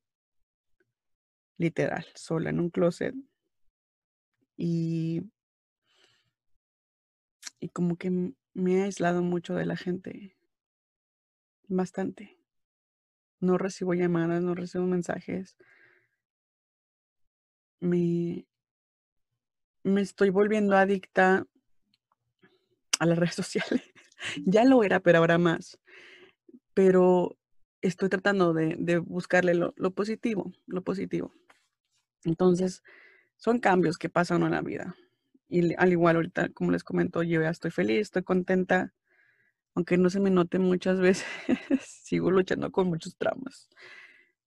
literal, 1.58 2.06
sola 2.14 2.52
en 2.52 2.60
un 2.60 2.70
closet. 2.70 3.16
Y 4.56 5.32
y 7.60 7.70
como 7.70 7.96
que 7.98 8.12
me 8.54 8.78
he 8.78 8.84
aislado 8.84 9.24
mucho 9.24 9.56
de 9.56 9.66
la 9.66 9.76
gente. 9.76 10.37
Bastante. 11.68 12.38
No 13.40 13.58
recibo 13.58 13.94
llamadas, 13.94 14.42
no 14.42 14.56
recibo 14.56 14.86
mensajes. 14.86 15.58
Me, 17.80 18.48
me 19.84 20.02
estoy 20.02 20.30
volviendo 20.30 20.76
adicta 20.76 21.46
a 23.00 23.06
las 23.06 23.18
redes 23.18 23.36
sociales. 23.36 23.84
ya 24.46 24.64
lo 24.66 24.84
era, 24.84 25.00
pero 25.00 25.20
ahora 25.20 25.38
más. 25.38 25.80
Pero 26.74 27.38
estoy 27.82 28.10
tratando 28.10 28.54
de, 28.54 28.76
de 28.80 28.98
buscarle 28.98 29.54
lo, 29.54 29.74
lo, 29.78 29.92
positivo, 29.92 30.52
lo 30.66 30.84
positivo. 30.84 31.34
Entonces, 32.24 32.84
son 33.38 33.60
cambios 33.60 33.98
que 33.98 34.10
pasan 34.10 34.44
en 34.44 34.52
la 34.52 34.62
vida. 34.62 34.96
Y 35.48 35.76
al 35.76 35.92
igual 35.92 36.18
ahorita, 36.18 36.50
como 36.50 36.72
les 36.72 36.84
comento, 36.84 37.24
yo 37.24 37.42
ya 37.42 37.50
estoy 37.50 37.72
feliz, 37.72 38.02
estoy 38.02 38.24
contenta, 38.24 38.94
aunque 39.78 39.96
no 39.96 40.10
se 40.10 40.20
me 40.20 40.32
note 40.32 40.58
muchas 40.58 41.00
veces, 41.00 41.28
sigo 41.82 42.32
luchando 42.32 42.72
con 42.72 42.88
muchos 42.88 43.16
traumas. 43.16 43.70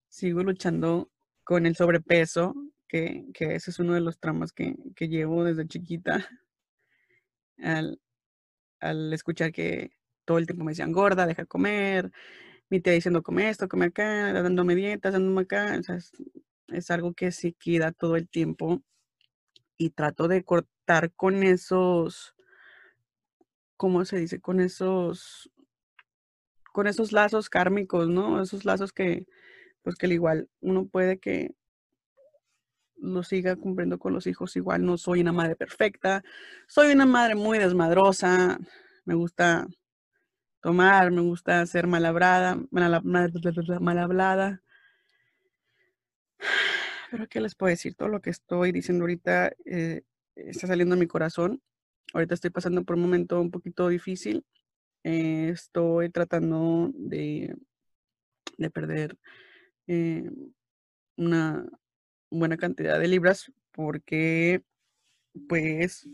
Sigo 0.08 0.42
luchando 0.42 1.08
con 1.44 1.66
el 1.66 1.76
sobrepeso, 1.76 2.52
que, 2.88 3.26
que 3.32 3.54
ese 3.54 3.70
es 3.70 3.78
uno 3.78 3.94
de 3.94 4.00
los 4.00 4.18
traumas 4.18 4.50
que, 4.50 4.74
que 4.96 5.06
llevo 5.06 5.44
desde 5.44 5.68
chiquita. 5.68 6.28
Al, 7.58 8.00
escuchar 9.12 9.52
que 9.52 9.92
todo 10.24 10.38
el 10.38 10.46
tiempo 10.46 10.64
me 10.64 10.72
decían 10.72 10.90
gorda, 10.90 11.26
deja 11.26 11.46
comer, 11.46 12.10
mi 12.68 12.80
tía 12.80 12.92
diciendo 12.92 13.22
come 13.22 13.50
esto, 13.50 13.68
come 13.68 13.86
acá, 13.86 14.32
dándome 14.32 14.74
dietas, 14.74 15.12
dándome 15.12 15.42
acá. 15.42 15.76
Es, 15.76 16.10
es 16.66 16.90
algo 16.90 17.14
que 17.14 17.30
sí 17.30 17.52
queda 17.52 17.92
todo 17.92 18.16
el 18.16 18.28
tiempo 18.28 18.82
y 19.78 19.90
trato 19.90 20.26
de 20.26 20.42
cortar 20.42 21.12
con 21.12 21.44
esos, 21.44 22.34
¿cómo 23.80 24.04
se 24.04 24.18
dice? 24.18 24.42
Con 24.42 24.60
esos, 24.60 25.50
con 26.70 26.86
esos 26.86 27.12
lazos 27.12 27.48
kármicos, 27.48 28.10
¿no? 28.10 28.42
Esos 28.42 28.66
lazos 28.66 28.92
que, 28.92 29.26
pues 29.80 29.96
que 29.96 30.04
al 30.04 30.12
igual 30.12 30.50
uno 30.60 30.86
puede 30.86 31.18
que 31.18 31.54
lo 32.96 33.22
siga 33.22 33.56
cumpliendo 33.56 33.98
con 33.98 34.12
los 34.12 34.26
hijos. 34.26 34.54
Igual 34.56 34.84
no 34.84 34.98
soy 34.98 35.22
una 35.22 35.32
madre 35.32 35.56
perfecta, 35.56 36.22
soy 36.68 36.92
una 36.92 37.06
madre 37.06 37.36
muy 37.36 37.58
desmadrosa, 37.58 38.58
me 39.06 39.14
gusta 39.14 39.66
tomar, 40.60 41.10
me 41.10 41.22
gusta 41.22 41.64
ser 41.64 41.86
mal, 41.86 42.02
mal 42.02 43.98
hablada, 43.98 44.62
pero 47.10 47.26
¿qué 47.28 47.40
les 47.40 47.54
puedo 47.54 47.70
decir? 47.70 47.94
Todo 47.94 48.10
lo 48.10 48.20
que 48.20 48.28
estoy 48.28 48.72
diciendo 48.72 49.04
ahorita 49.04 49.52
eh, 49.64 50.02
está 50.36 50.66
saliendo 50.66 50.96
de 50.96 51.00
mi 51.00 51.06
corazón. 51.06 51.62
Ahorita 52.12 52.34
estoy 52.34 52.50
pasando 52.50 52.84
por 52.84 52.96
un 52.96 53.02
momento 53.02 53.40
un 53.40 53.50
poquito 53.50 53.88
difícil. 53.88 54.44
Eh, 55.04 55.50
estoy 55.50 56.10
tratando 56.10 56.90
de, 56.94 57.54
de 58.58 58.70
perder 58.70 59.16
eh, 59.86 60.30
una 61.16 61.66
buena 62.30 62.56
cantidad 62.56 62.98
de 62.98 63.08
libras 63.08 63.52
porque 63.72 64.62
pues 65.48 66.08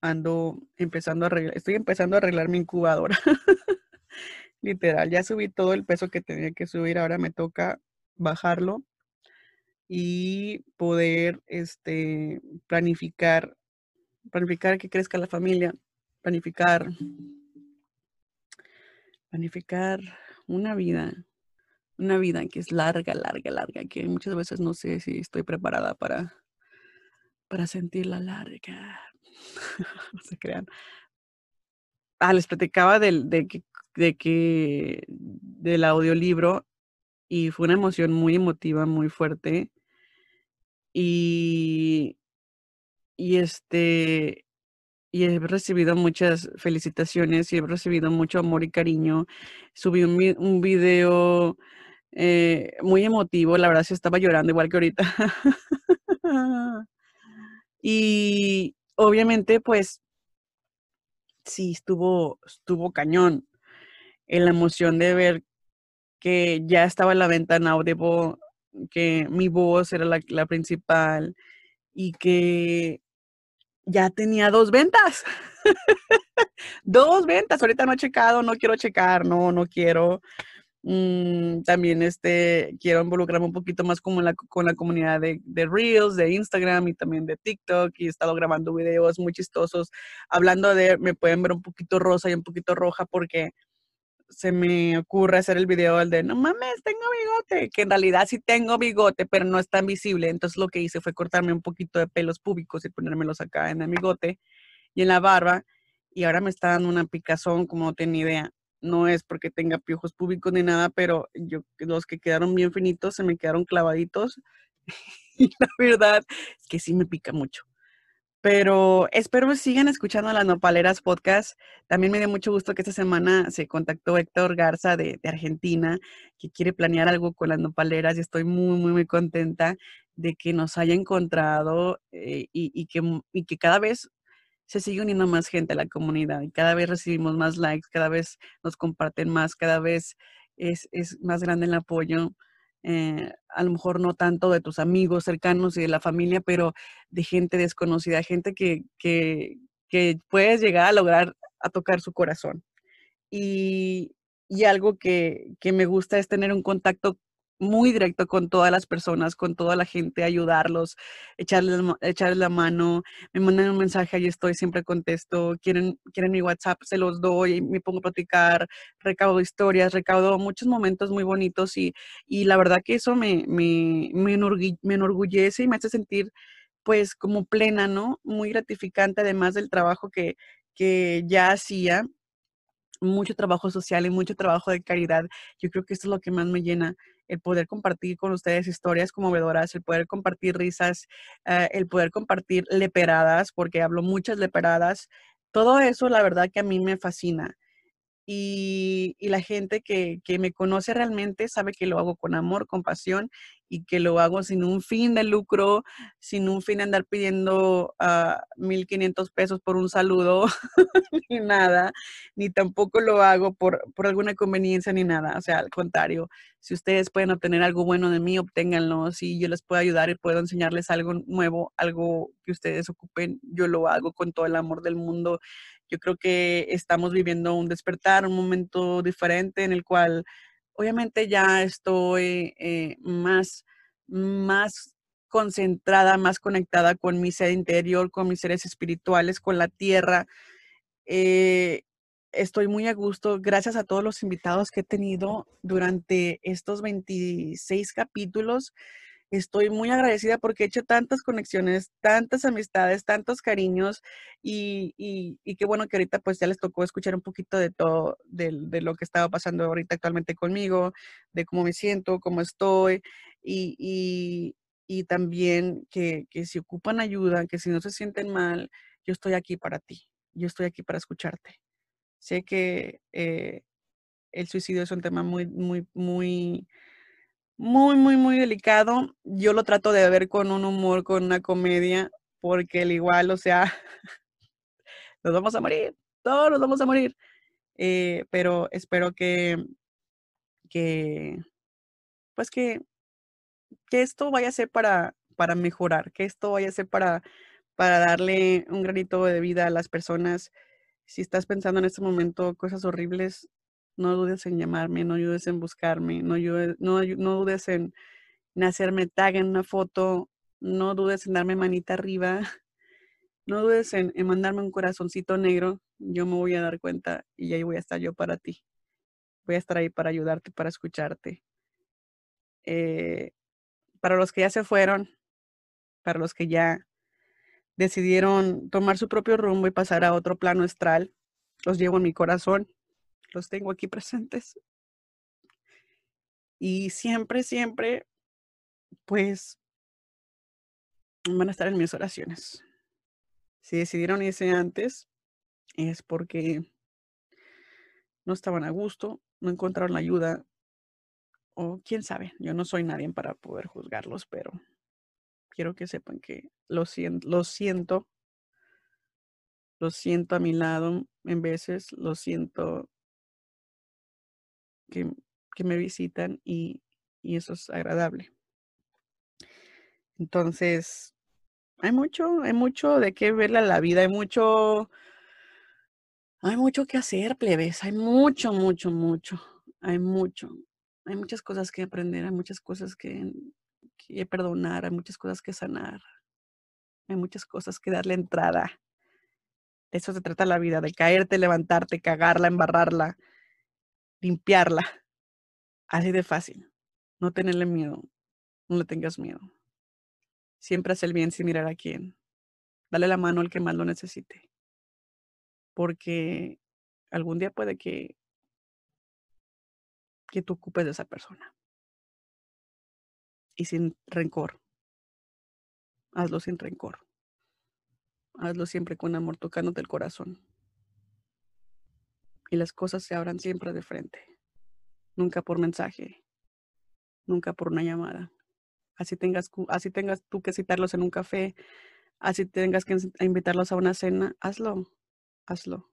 ando 0.00 0.62
empezando 0.76 1.24
a 1.24 1.28
arreglar, 1.28 1.56
estoy 1.56 1.74
empezando 1.74 2.16
a 2.16 2.18
arreglar 2.18 2.48
mi 2.48 2.58
incubadora. 2.58 3.18
Literal, 4.60 5.10
ya 5.10 5.22
subí 5.22 5.48
todo 5.48 5.72
el 5.72 5.84
peso 5.84 6.08
que 6.08 6.20
tenía 6.20 6.50
que 6.52 6.66
subir, 6.66 6.98
ahora 6.98 7.18
me 7.18 7.30
toca 7.30 7.80
bajarlo 8.16 8.82
y 9.88 10.64
poder 10.76 11.40
este, 11.46 12.40
planificar, 12.66 13.56
planificar 14.30 14.78
que 14.78 14.88
crezca 14.88 15.18
la 15.18 15.26
familia, 15.26 15.74
planificar, 16.22 16.88
planificar 19.30 20.00
una 20.46 20.74
vida, 20.74 21.12
una 21.96 22.18
vida 22.18 22.46
que 22.46 22.60
es 22.60 22.72
larga, 22.72 23.14
larga, 23.14 23.50
larga, 23.50 23.84
que 23.84 24.06
muchas 24.06 24.34
veces 24.34 24.60
no 24.60 24.74
sé 24.74 25.00
si 25.00 25.18
estoy 25.18 25.42
preparada 25.42 25.94
para, 25.94 26.34
para 27.48 27.66
sentirla 27.66 28.20
larga. 28.20 29.00
no 30.12 30.20
se 30.22 30.38
crean. 30.38 30.66
Ah, 32.20 32.32
les 32.32 32.46
platicaba 32.46 32.98
del, 32.98 33.30
de 33.30 33.46
que, 33.46 33.62
de 33.94 34.16
que, 34.16 35.04
del 35.08 35.84
audiolibro 35.84 36.66
y 37.28 37.50
fue 37.50 37.66
una 37.66 37.74
emoción 37.74 38.12
muy 38.12 38.34
emotiva, 38.34 38.86
muy 38.86 39.08
fuerte. 39.08 39.70
Y, 40.92 42.17
y 43.18 43.38
este, 43.38 44.46
y 45.10 45.24
he 45.24 45.38
recibido 45.40 45.96
muchas 45.96 46.48
felicitaciones 46.56 47.52
y 47.52 47.58
he 47.58 47.62
recibido 47.62 48.10
mucho 48.10 48.38
amor 48.38 48.64
y 48.64 48.70
cariño. 48.70 49.26
Subí 49.74 50.04
un, 50.04 50.60
video 50.60 51.56
eh, 52.12 52.76
muy 52.82 53.04
emotivo, 53.04 53.58
la 53.58 53.68
verdad 53.68 53.84
sí 53.84 53.94
estaba 53.94 54.18
llorando 54.18 54.52
igual 54.52 54.68
que 54.68 54.76
ahorita. 54.76 55.04
y 57.82 58.76
obviamente 58.96 59.60
pues 59.60 60.00
sí 61.44 61.72
estuvo, 61.72 62.38
estuvo 62.46 62.92
cañón 62.92 63.48
en 64.28 64.44
la 64.44 64.50
emoción 64.50 64.98
de 64.98 65.14
ver 65.14 65.44
que 66.20 66.62
ya 66.66 66.84
estaba 66.84 67.12
en 67.12 67.18
la 67.20 67.28
venta 67.28 67.56
en 67.56 67.66
Audible, 67.66 68.36
que 68.90 69.26
mi 69.30 69.48
voz 69.48 69.92
era 69.92 70.04
la, 70.04 70.20
la 70.28 70.46
principal 70.46 71.34
y 71.94 72.12
que 72.12 73.02
ya 73.88 74.10
tenía 74.10 74.50
dos 74.50 74.70
ventas. 74.70 75.24
dos 76.84 77.26
ventas. 77.26 77.60
Ahorita 77.60 77.86
no 77.86 77.92
he 77.92 77.96
checado, 77.96 78.42
no 78.42 78.54
quiero 78.54 78.76
checar, 78.76 79.26
no, 79.26 79.50
no 79.50 79.66
quiero. 79.66 80.20
Mm, 80.82 81.62
también 81.62 82.02
este, 82.02 82.76
quiero 82.80 83.02
involucrarme 83.02 83.46
un 83.46 83.52
poquito 83.52 83.82
más 83.84 84.00
como 84.00 84.22
la, 84.22 84.34
con 84.34 84.64
la 84.64 84.74
comunidad 84.74 85.20
de, 85.20 85.40
de, 85.44 85.66
Reels, 85.66 86.16
de 86.16 86.32
Instagram 86.32 86.88
y 86.88 86.94
también 86.94 87.26
de 87.26 87.36
TikTok. 87.36 87.92
Y 87.98 88.06
he 88.06 88.08
estado 88.10 88.34
grabando 88.34 88.74
videos 88.74 89.18
muy 89.18 89.32
chistosos. 89.32 89.90
Hablando 90.28 90.74
de, 90.74 90.98
me 90.98 91.14
pueden 91.14 91.42
ver 91.42 91.52
un 91.52 91.62
poquito 91.62 91.98
rosa 91.98 92.30
y 92.30 92.34
un 92.34 92.42
poquito 92.42 92.74
roja 92.74 93.06
porque 93.06 93.50
se 94.30 94.52
me 94.52 94.98
ocurre 94.98 95.38
hacer 95.38 95.56
el 95.56 95.66
video 95.66 96.00
el 96.00 96.10
de, 96.10 96.22
no 96.22 96.36
mames, 96.36 96.82
tengo 96.84 97.00
bigote, 97.22 97.70
que 97.70 97.82
en 97.82 97.90
realidad 97.90 98.26
sí 98.28 98.38
tengo 98.38 98.78
bigote, 98.78 99.26
pero 99.26 99.44
no 99.44 99.58
es 99.58 99.68
tan 99.68 99.86
visible. 99.86 100.28
Entonces 100.28 100.56
lo 100.58 100.68
que 100.68 100.80
hice 100.80 101.00
fue 101.00 101.14
cortarme 101.14 101.52
un 101.52 101.62
poquito 101.62 101.98
de 101.98 102.08
pelos 102.08 102.38
púbicos 102.38 102.84
y 102.84 102.90
ponérmelos 102.90 103.40
acá 103.40 103.70
en 103.70 103.82
el 103.82 103.88
bigote 103.90 104.38
y 104.94 105.02
en 105.02 105.08
la 105.08 105.20
barba. 105.20 105.64
Y 106.12 106.24
ahora 106.24 106.40
me 106.40 106.50
está 106.50 106.68
dando 106.70 106.88
una 106.88 107.06
picazón 107.06 107.66
como 107.66 107.92
no 107.92 108.06
ni 108.06 108.20
idea. 108.20 108.50
No 108.80 109.08
es 109.08 109.24
porque 109.24 109.50
tenga 109.50 109.78
piojos 109.78 110.12
púbicos 110.12 110.52
ni 110.52 110.62
nada, 110.62 110.90
pero 110.90 111.28
yo, 111.34 111.62
los 111.78 112.06
que 112.06 112.18
quedaron 112.20 112.54
bien 112.54 112.72
finitos 112.72 113.16
se 113.16 113.24
me 113.24 113.36
quedaron 113.36 113.64
clavaditos. 113.64 114.40
y 115.38 115.50
la 115.60 115.68
verdad 115.78 116.22
es 116.60 116.68
que 116.68 116.80
sí 116.80 116.94
me 116.94 117.06
pica 117.06 117.32
mucho. 117.32 117.67
Pero 118.40 119.08
espero 119.10 119.48
que 119.48 119.56
sigan 119.56 119.88
escuchando 119.88 120.32
las 120.32 120.46
Nopaleras 120.46 121.00
Podcast. 121.02 121.58
También 121.88 122.12
me 122.12 122.18
dio 122.18 122.28
mucho 122.28 122.52
gusto 122.52 122.72
que 122.72 122.82
esta 122.82 122.92
semana 122.92 123.50
se 123.50 123.66
contactó 123.66 124.16
Héctor 124.16 124.54
Garza 124.54 124.96
de, 124.96 125.18
Argentina, 125.24 125.98
que 126.38 126.48
quiere 126.50 126.72
planear 126.72 127.08
algo 127.08 127.32
con 127.32 127.48
las 127.48 127.58
Nopaleras 127.58 128.16
y 128.16 128.20
estoy 128.20 128.44
muy, 128.44 128.78
muy, 128.78 128.92
muy 128.92 129.06
contenta 129.06 129.76
de 130.14 130.36
que 130.36 130.52
nos 130.52 130.78
haya 130.78 130.94
encontrado 130.94 132.00
eh, 132.12 132.46
y, 132.52 132.86
que, 132.86 133.00
y 133.32 133.44
que 133.44 133.58
cada 133.58 133.80
vez 133.80 134.08
se 134.66 134.80
sigue 134.80 135.02
uniendo 135.02 135.26
más 135.26 135.48
gente 135.48 135.72
a 135.72 135.76
la 135.76 135.86
comunidad 135.86 136.42
y 136.42 136.50
cada 136.50 136.74
vez 136.74 136.88
recibimos 136.88 137.36
más 137.36 137.56
likes, 137.56 137.88
cada 137.90 138.08
vez 138.08 138.38
nos 138.62 138.76
comparten 138.76 139.30
más, 139.30 139.56
cada 139.56 139.80
vez 139.80 140.16
es, 140.56 140.88
es 140.92 141.18
más 141.20 141.42
grande 141.42 141.66
el 141.66 141.74
apoyo. 141.74 142.32
Eh, 142.90 143.30
a 143.50 143.64
lo 143.64 143.72
mejor 143.72 144.00
no 144.00 144.14
tanto 144.14 144.50
de 144.50 144.62
tus 144.62 144.78
amigos 144.78 145.24
cercanos 145.24 145.76
y 145.76 145.82
de 145.82 145.88
la 145.88 146.00
familia, 146.00 146.40
pero 146.40 146.72
de 147.10 147.22
gente 147.22 147.58
desconocida, 147.58 148.22
gente 148.22 148.54
que, 148.54 148.84
que, 148.98 149.58
que 149.90 150.18
puedes 150.30 150.62
llegar 150.62 150.86
a 150.86 150.92
lograr 150.92 151.36
a 151.60 151.68
tocar 151.68 152.00
su 152.00 152.14
corazón. 152.14 152.64
Y, 153.30 154.12
y 154.48 154.64
algo 154.64 154.96
que, 154.96 155.48
que, 155.60 155.72
me 155.72 155.84
gusta 155.84 156.18
es 156.18 156.28
tener 156.28 156.50
un 156.50 156.62
contacto 156.62 157.18
muy 157.58 157.92
directo 157.92 158.26
con 158.26 158.48
todas 158.48 158.70
las 158.70 158.86
personas, 158.86 159.36
con 159.36 159.54
toda 159.56 159.76
la 159.76 159.84
gente, 159.84 160.24
ayudarlos, 160.24 160.96
echarles, 161.36 161.80
echarles 162.00 162.38
la 162.38 162.48
mano, 162.48 163.02
me 163.32 163.40
mandan 163.40 163.70
un 163.70 163.78
mensaje, 163.78 164.16
ahí 164.16 164.26
estoy, 164.26 164.54
siempre 164.54 164.84
contesto, 164.84 165.56
quieren, 165.62 165.98
quieren 166.12 166.32
mi 166.32 166.42
WhatsApp, 166.42 166.78
se 166.84 166.98
los 166.98 167.20
doy, 167.20 167.60
me 167.62 167.80
pongo 167.80 167.98
a 167.98 168.02
platicar, 168.02 168.68
recaudo 169.00 169.40
historias, 169.40 169.92
recaudo 169.92 170.38
muchos 170.38 170.68
momentos 170.68 171.10
muy 171.10 171.24
bonitos 171.24 171.76
y, 171.76 171.94
y 172.26 172.44
la 172.44 172.56
verdad 172.56 172.80
que 172.84 172.94
eso 172.94 173.14
me, 173.16 173.44
me, 173.48 174.10
me, 174.14 174.34
enorgullece 174.94 175.62
y 175.64 175.68
me 175.68 175.76
hace 175.76 175.88
sentir 175.90 176.32
pues 176.82 177.14
como 177.14 177.44
plena, 177.44 177.88
¿no? 177.88 178.20
Muy 178.24 178.50
gratificante 178.50 179.20
además 179.22 179.54
del 179.54 179.70
trabajo 179.70 180.10
que, 180.10 180.36
que 180.74 181.22
ya 181.26 181.50
hacía 181.52 182.04
mucho 183.00 183.34
trabajo 183.34 183.70
social 183.70 184.06
y 184.06 184.10
mucho 184.10 184.34
trabajo 184.34 184.70
de 184.70 184.82
caridad. 184.82 185.24
Yo 185.58 185.70
creo 185.70 185.84
que 185.84 185.94
esto 185.94 186.06
es 186.08 186.10
lo 186.10 186.20
que 186.20 186.30
más 186.30 186.46
me 186.46 186.62
llena, 186.62 186.94
el 187.28 187.40
poder 187.40 187.66
compartir 187.66 188.16
con 188.16 188.32
ustedes 188.32 188.66
historias 188.66 189.12
conmovedoras, 189.12 189.74
el 189.74 189.82
poder 189.82 190.06
compartir 190.06 190.56
risas, 190.56 191.06
eh, 191.44 191.68
el 191.72 191.86
poder 191.88 192.10
compartir 192.10 192.64
leperadas, 192.70 193.52
porque 193.52 193.82
hablo 193.82 194.02
muchas 194.02 194.38
leperadas. 194.38 195.08
Todo 195.52 195.78
eso, 195.80 196.08
la 196.08 196.22
verdad 196.22 196.50
que 196.52 196.60
a 196.60 196.62
mí 196.62 196.80
me 196.80 196.96
fascina 196.96 197.56
y, 198.30 199.16
la 199.20 199.40
gente 199.40 199.80
que, 199.80 200.20
me 200.38 200.52
conoce 200.52 200.92
realmente 200.92 201.48
sabe 201.48 201.72
que 201.72 201.86
lo 201.86 201.98
hago 201.98 202.14
con 202.14 202.34
amor, 202.34 202.66
con 202.66 202.82
pasión 202.82 203.30
y 203.70 203.84
que 203.84 204.00
lo 204.00 204.18
hago 204.20 204.42
sin 204.42 204.64
un 204.64 204.82
fin 204.82 205.14
de 205.14 205.24
lucro, 205.24 205.82
sin 206.18 206.48
un 206.50 206.60
fin 206.60 206.78
de 206.78 206.84
andar 206.84 207.06
pidiendo 207.06 207.86
uh, 207.86 207.94
ah, 208.00 208.44
1.500 208.58 209.30
pesos 209.34 209.60
por 209.60 209.76
un 209.76 209.88
saludo, 209.88 210.46
ni 211.30 211.40
nada, 211.40 211.92
ni 212.36 212.50
tampoco 212.50 213.00
lo 213.00 213.22
hago 213.22 213.54
por, 213.54 213.82
por 213.94 214.06
alguna 214.06 214.34
conveniencia 214.34 214.92
ni 214.92 215.04
nada. 215.04 215.38
O 215.38 215.40
sea, 215.40 215.58
al 215.60 215.70
contrario, 215.70 216.28
si 216.60 216.74
ustedes 216.74 217.10
pueden 217.10 217.30
obtener 217.30 217.62
algo 217.62 217.84
bueno 217.84 218.10
de 218.10 218.20
mí, 218.20 218.38
obténganlo. 218.38 219.10
Si 219.12 219.38
yo 219.40 219.48
les 219.48 219.62
puedo 219.62 219.80
ayudar 219.80 220.10
y 220.10 220.16
puedo 220.16 220.38
enseñarles 220.40 220.90
algo 220.90 221.14
nuevo, 221.14 221.72
algo 221.78 222.30
que 222.44 222.52
ustedes 222.52 222.90
ocupen, 222.90 223.40
yo 223.42 223.68
lo 223.68 223.88
hago 223.88 224.12
con 224.12 224.32
todo 224.32 224.44
el 224.44 224.56
amor 224.56 224.82
del 224.82 224.96
mundo 224.96 225.40
yo 225.88 225.98
creo 225.98 226.16
que 226.16 226.66
estamos 226.70 227.12
viviendo 227.12 227.54
un 227.54 227.68
despertar, 227.68 228.26
un 228.26 228.36
momento 228.36 229.02
diferente 229.02 229.64
en 229.64 229.72
el 229.72 229.84
cual 229.84 230.24
obviamente 230.74 231.28
ya 231.28 231.62
estoy 231.62 232.54
eh, 232.58 232.96
más, 233.00 233.64
más 234.06 234.94
concentrada, 235.28 236.16
más 236.16 236.38
conectada 236.38 236.94
con 236.94 237.20
mi 237.20 237.32
ser 237.32 237.50
interior, 237.50 238.10
con 238.10 238.28
mis 238.28 238.40
seres 238.40 238.64
espirituales, 238.64 239.40
con 239.40 239.58
la 239.58 239.68
tierra. 239.68 240.26
Eh, 241.06 241.82
estoy 242.32 242.68
muy 242.68 242.86
a 242.86 242.94
gusto 242.94 243.38
gracias 243.40 243.76
a 243.76 243.84
todos 243.84 244.04
los 244.04 244.22
invitados 244.22 244.70
que 244.70 244.80
he 244.80 244.84
tenido 244.84 245.46
durante 245.62 246.40
estos 246.42 246.82
26 246.82 247.92
capítulos. 247.92 248.72
Estoy 249.30 249.70
muy 249.70 249.90
agradecida 249.90 250.38
porque 250.38 250.64
he 250.64 250.66
hecho 250.66 250.84
tantas 250.84 251.22
conexiones, 251.22 251.90
tantas 252.00 252.44
amistades, 252.44 253.04
tantos 253.04 253.42
cariños 253.42 254.02
y, 254.42 254.94
y, 254.96 255.56
qué 255.56 255.66
bueno 255.66 255.86
que 255.86 255.96
ahorita 255.96 256.18
pues 256.20 256.38
ya 256.38 256.46
les 256.46 256.58
tocó 256.58 256.82
escuchar 256.82 257.14
un 257.14 257.20
poquito 257.20 257.58
de 257.58 257.70
todo, 257.70 258.16
de, 258.24 258.50
de, 258.52 258.80
lo 258.80 258.94
que 258.94 259.04
estaba 259.04 259.28
pasando 259.28 259.64
ahorita 259.64 259.96
actualmente 259.96 260.34
conmigo, 260.34 260.92
de 261.32 261.44
cómo 261.44 261.64
me 261.64 261.74
siento, 261.74 262.20
cómo 262.20 262.40
estoy 262.40 263.02
y, 263.42 264.54
y 264.88 265.04
también 265.04 265.86
que, 265.90 266.26
que 266.30 266.46
si 266.46 266.58
ocupan 266.58 266.98
ayuda, 266.98 267.46
que 267.46 267.58
si 267.58 267.68
no 267.70 267.80
se 267.80 267.90
sienten 267.90 268.30
mal, 268.30 268.70
yo 269.04 269.12
estoy 269.12 269.34
aquí 269.34 269.56
para 269.56 269.78
ti, 269.78 270.08
yo 270.32 270.46
estoy 270.46 270.66
aquí 270.66 270.82
para 270.82 270.96
escucharte. 270.96 271.60
Sé 272.18 272.42
que 272.42 273.00
eh, 273.12 273.62
el 274.32 274.48
suicidio 274.48 274.82
es 274.82 274.90
un 274.90 275.02
tema 275.02 275.22
muy, 275.22 275.46
muy, 275.46 275.86
muy 275.94 276.66
muy, 277.58 277.96
muy, 277.96 278.16
muy 278.16 278.38
delicado. 278.38 279.14
Yo 279.24 279.52
lo 279.52 279.64
trato 279.64 279.92
de 279.92 280.08
ver 280.10 280.28
con 280.28 280.50
un 280.52 280.64
humor, 280.64 281.04
con 281.04 281.24
una 281.24 281.40
comedia, 281.40 282.10
porque 282.40 282.82
el 282.82 282.92
igual, 282.92 283.30
o 283.30 283.36
sea, 283.36 283.64
nos 285.24 285.34
vamos 285.34 285.54
a 285.54 285.60
morir, 285.60 285.96
todos 286.22 286.50
nos 286.50 286.60
vamos 286.60 286.80
a 286.80 286.86
morir. 286.86 287.16
Eh, 287.76 288.24
pero 288.30 288.68
espero 288.72 289.12
que, 289.12 289.56
que, 290.70 291.38
pues 292.34 292.50
que, 292.50 292.80
que 293.90 294.02
esto 294.02 294.30
vaya 294.30 294.48
a 294.48 294.52
ser 294.52 294.70
para, 294.70 295.14
para 295.36 295.54
mejorar, 295.54 296.12
que 296.12 296.24
esto 296.24 296.52
vaya 296.52 296.68
a 296.68 296.72
ser 296.72 296.88
para, 296.88 297.22
para 297.76 297.98
darle 298.00 298.66
un 298.70 298.82
granito 298.82 299.24
de 299.24 299.40
vida 299.40 299.66
a 299.66 299.70
las 299.70 299.88
personas. 299.88 300.52
Si 301.06 301.22
estás 301.22 301.46
pensando 301.46 301.80
en 301.80 301.86
este 301.86 302.02
momento 302.02 302.54
cosas 302.56 302.84
horribles, 302.84 303.48
no 303.98 304.14
dudes 304.16 304.46
en 304.46 304.58
llamarme, 304.58 305.04
no 305.04 305.18
dudes 305.18 305.46
en 305.48 305.60
buscarme, 305.60 306.22
no, 306.22 306.36
no, 306.78 307.02
no 307.02 307.34
dudes 307.34 307.68
en, 307.68 307.92
hacerme 308.62 309.08
tag 309.08 309.36
en 309.36 309.48
una 309.48 309.64
foto, 309.64 310.30
no 310.60 310.94
dudes 310.94 311.26
en 311.26 311.34
darme 311.34 311.56
manita 311.56 311.94
arriba, 311.94 312.40
no 313.46 313.62
dudes 313.62 313.92
en, 313.94 314.12
mandarme 314.24 314.62
un 314.62 314.70
corazoncito 314.70 315.36
negro, 315.36 315.80
yo 315.98 316.26
me 316.26 316.34
voy 316.34 316.54
a 316.54 316.62
dar 316.62 316.78
cuenta 316.80 317.26
y 317.36 317.52
ahí 317.54 317.64
voy 317.64 317.76
a 317.76 317.80
estar 317.80 317.98
yo 318.00 318.14
para 318.14 318.36
ti. 318.36 318.62
Voy 319.46 319.56
a 319.56 319.58
estar 319.58 319.78
ahí 319.78 319.88
para 319.90 320.10
ayudarte, 320.10 320.52
para 320.52 320.68
escucharte. 320.68 321.42
Eh, 322.64 323.32
para 324.00 324.16
los 324.16 324.30
que 324.30 324.42
ya 324.42 324.50
se 324.50 324.62
fueron, 324.62 325.08
para 326.02 326.20
los 326.20 326.34
que 326.34 326.46
ya 326.46 326.86
decidieron 327.76 328.70
tomar 328.70 328.98
su 328.98 329.08
propio 329.08 329.36
rumbo 329.36 329.66
y 329.66 329.70
pasar 329.72 330.04
a 330.04 330.12
otro 330.12 330.36
plano 330.38 330.62
astral, 330.62 331.12
los 331.64 331.78
llevo 331.78 331.96
en 331.96 332.04
mi 332.04 332.12
corazón 332.12 332.68
los 333.32 333.48
tengo 333.48 333.70
aquí 333.70 333.86
presentes. 333.88 334.58
Y 336.58 336.90
siempre, 336.90 337.42
siempre, 337.42 338.06
pues, 339.04 339.58
van 341.24 341.48
a 341.48 341.52
estar 341.52 341.68
en 341.68 341.76
mis 341.76 341.94
oraciones. 341.94 342.64
Si 343.60 343.76
decidieron 343.76 344.22
irse 344.22 344.50
antes, 344.50 345.08
es 345.76 346.02
porque 346.02 346.62
no 348.24 348.32
estaban 348.32 348.64
a 348.64 348.70
gusto, 348.70 349.22
no 349.40 349.50
encontraron 349.50 349.92
la 349.92 350.00
ayuda, 350.00 350.44
o 351.54 351.80
quién 351.84 352.02
sabe, 352.02 352.34
yo 352.38 352.54
no 352.54 352.64
soy 352.64 352.84
nadie 352.84 353.10
para 353.12 353.34
poder 353.34 353.66
juzgarlos, 353.66 354.26
pero 354.26 354.52
quiero 355.48 355.74
que 355.74 355.88
sepan 355.88 356.20
que 356.20 356.50
lo 356.68 356.86
siento, 356.86 357.28
lo 357.28 357.42
siento, 357.42 358.08
lo 359.80 359.90
siento 359.90 360.36
a 360.36 360.38
mi 360.38 360.52
lado 360.52 361.06
en 361.24 361.42
veces, 361.42 361.90
lo 361.92 362.14
siento 362.14 362.88
que, 364.90 365.10
me 365.64 365.76
visitan 365.76 366.40
y, 366.44 366.80
y 367.20 367.34
eso 367.34 367.52
es 367.54 367.68
agradable. 367.70 368.30
Entonces, 370.18 371.14
hay 371.80 371.92
mucho, 371.92 372.42
hay 372.42 372.52
mucho 372.52 372.98
de 372.98 373.14
qué 373.14 373.32
verle 373.32 373.58
a 373.58 373.62
la 373.62 373.80
vida, 373.80 374.00
hay 374.00 374.08
mucho, 374.08 374.90
hay 376.42 376.56
mucho 376.56 376.86
que 376.86 376.98
hacer, 376.98 377.36
plebes, 377.36 377.84
hay 377.84 377.92
mucho, 377.92 378.52
mucho, 378.52 378.90
mucho, 378.90 379.40
hay 379.80 379.98
mucho, 379.98 380.50
hay 381.04 381.14
muchas 381.16 381.40
cosas 381.40 381.70
que 381.70 381.82
aprender, 381.82 382.24
hay 382.24 382.32
muchas 382.32 382.60
cosas 382.60 382.96
que, 382.96 383.32
que 383.96 384.26
perdonar, 384.26 384.84
hay 384.84 384.90
muchas 384.90 385.16
cosas 385.16 385.40
que 385.40 385.52
sanar, 385.52 386.00
hay 387.06 387.16
muchas 387.16 387.44
cosas 387.46 387.78
que 387.78 387.92
darle 387.92 388.14
entrada. 388.14 388.72
De 389.92 389.98
eso 389.98 390.12
se 390.12 390.20
trata 390.20 390.44
la 390.46 390.58
vida, 390.58 390.80
de 390.80 390.92
caerte, 390.92 391.38
levantarte, 391.38 392.00
cagarla, 392.00 392.48
embarrarla, 392.48 393.16
limpiarla. 394.20 394.82
Así 395.86 396.12
de 396.12 396.22
fácil. 396.22 396.72
No 397.20 397.32
tenerle 397.32 397.66
miedo, 397.66 398.02
no 398.68 398.76
le 398.76 398.84
tengas 398.84 399.18
miedo. 399.18 399.40
Siempre 400.58 400.92
haz 400.92 401.02
el 401.02 401.12
bien 401.12 401.32
sin 401.32 401.46
mirar 401.46 401.66
a 401.66 401.74
quién. 401.74 402.16
Dale 402.90 403.08
la 403.08 403.16
mano 403.16 403.40
al 403.40 403.50
que 403.50 403.60
más 403.60 403.74
lo 403.74 403.84
necesite. 403.84 404.50
Porque 405.74 406.58
algún 407.10 407.38
día 407.38 407.50
puede 407.50 407.76
que, 407.76 408.16
que 410.30 410.42
tú 410.42 410.54
ocupes 410.54 410.84
de 410.84 410.92
esa 410.92 411.04
persona. 411.04 411.54
Y 413.54 413.64
sin 413.64 413.96
rencor. 414.06 414.60
Hazlo 416.12 416.40
sin 416.40 416.58
rencor. 416.58 417.06
Hazlo 418.34 418.66
siempre 418.66 418.96
con 418.96 419.14
amor, 419.14 419.36
tocándote 419.36 419.80
el 419.80 419.88
corazón. 419.88 420.47
Y 422.50 422.56
las 422.56 422.72
cosas 422.72 423.02
se 423.04 423.14
abran 423.14 423.38
siempre 423.38 423.72
de 423.72 423.82
frente. 423.82 424.20
Nunca 425.16 425.42
por 425.42 425.58
mensaje. 425.58 426.24
Nunca 427.26 427.52
por 427.52 427.68
una 427.68 427.82
llamada 427.82 428.32
así 428.98 429.16
tengas, 429.16 429.50
así 429.68 429.90
tengas 429.90 430.22
tú 430.28 430.42
que 430.42 430.52
citarlos 430.52 430.92
en 430.92 431.02
un 431.02 431.10
café, 431.10 431.54
así 432.18 432.44
tengas 432.44 432.84
que 432.84 432.96
invitarlos 433.20 433.72
a 433.72 433.76
una 433.76 433.94
cena, 433.94 434.36
hazlo, 434.40 434.90
hazlo. 435.46 435.88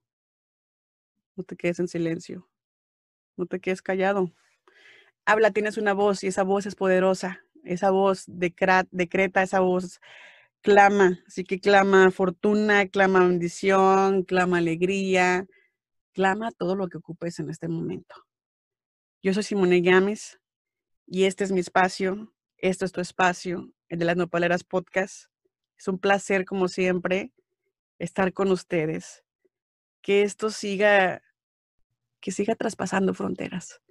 No 1.36 1.44
te 1.44 1.56
quedes 1.56 1.78
en 1.78 1.88
silencio, 1.88 2.48
no 3.36 3.46
te 3.46 3.60
quedes 3.60 3.80
callado. 3.80 4.32
Habla, 5.24 5.50
tienes 5.52 5.78
una 5.78 5.94
voz 5.94 6.24
y 6.24 6.28
esa 6.28 6.42
voz 6.42 6.66
es 6.66 6.74
poderosa, 6.74 7.40
esa 7.64 7.90
voz 7.90 8.24
decreta, 8.26 9.42
esa 9.42 9.60
voz 9.60 10.00
clama, 10.62 11.20
así 11.26 11.44
que 11.44 11.60
clama 11.60 12.10
fortuna, 12.10 12.88
clama 12.88 13.20
bendición, 13.20 14.24
clama 14.24 14.58
alegría, 14.58 15.46
clama 16.16 16.50
todo 16.50 16.74
lo 16.74 16.88
que 16.88 16.96
ocupes 16.96 17.38
en 17.38 17.50
este 17.50 17.68
momento. 17.68 18.16
Yo 19.22 19.34
soy 19.34 19.42
Simone 19.42 19.82
Gámez 19.82 20.40
y 21.06 21.24
este 21.24 21.44
es 21.44 21.52
mi 21.52 21.60
espacio 21.60 22.32
esto 22.58 22.86
es 22.86 22.92
tu 22.92 23.02
espacio, 23.02 23.70
el 23.88 23.98
de 23.98 24.06
las 24.06 24.16
Nopaleras 24.16 24.64
Podcast. 24.64 25.26
Es 25.76 25.88
un 25.88 25.98
placer, 25.98 26.46
como 26.46 26.68
siempre, 26.68 27.34
estar 27.98 28.32
con 28.32 28.50
ustedes. 28.50 29.24
Que 30.00 30.22
esto 30.22 30.48
siga, 30.48 31.22
que 32.20 32.32
siga 32.32 32.54
traspasando 32.54 33.12
fronteras. 33.12 33.82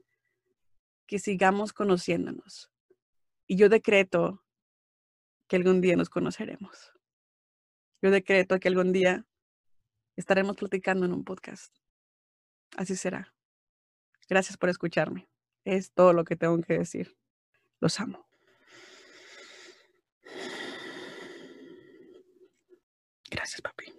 Que 1.06 1.20
sigamos 1.20 1.74
conociéndonos. 1.74 2.72
Y 3.46 3.56
yo 3.56 3.70
decreto 3.70 4.44
que 5.48 5.58
algún 5.58 5.80
día 5.80 5.96
nos 5.96 6.10
conoceremos. 6.10 6.92
Yo 8.02 8.10
decreto 8.10 8.60
que 8.60 8.68
algún 8.68 8.92
día 8.94 9.28
estaremos 10.16 10.56
platicando 10.56 11.06
en 11.06 11.14
un 11.14 11.24
podcast. 11.24 11.85
Así 12.76 12.96
será. 12.96 13.34
Gracias 14.28 14.58
por 14.58 14.70
escucharme. 14.70 15.28
Es 15.64 15.92
todo 15.92 16.14
lo 16.14 16.24
que 16.26 16.36
tengo 16.36 16.62
que 16.62 16.78
decir. 16.78 17.18
Los 17.80 18.00
amo. 18.00 18.28
Gracias, 23.30 23.62
papi. 23.62 23.94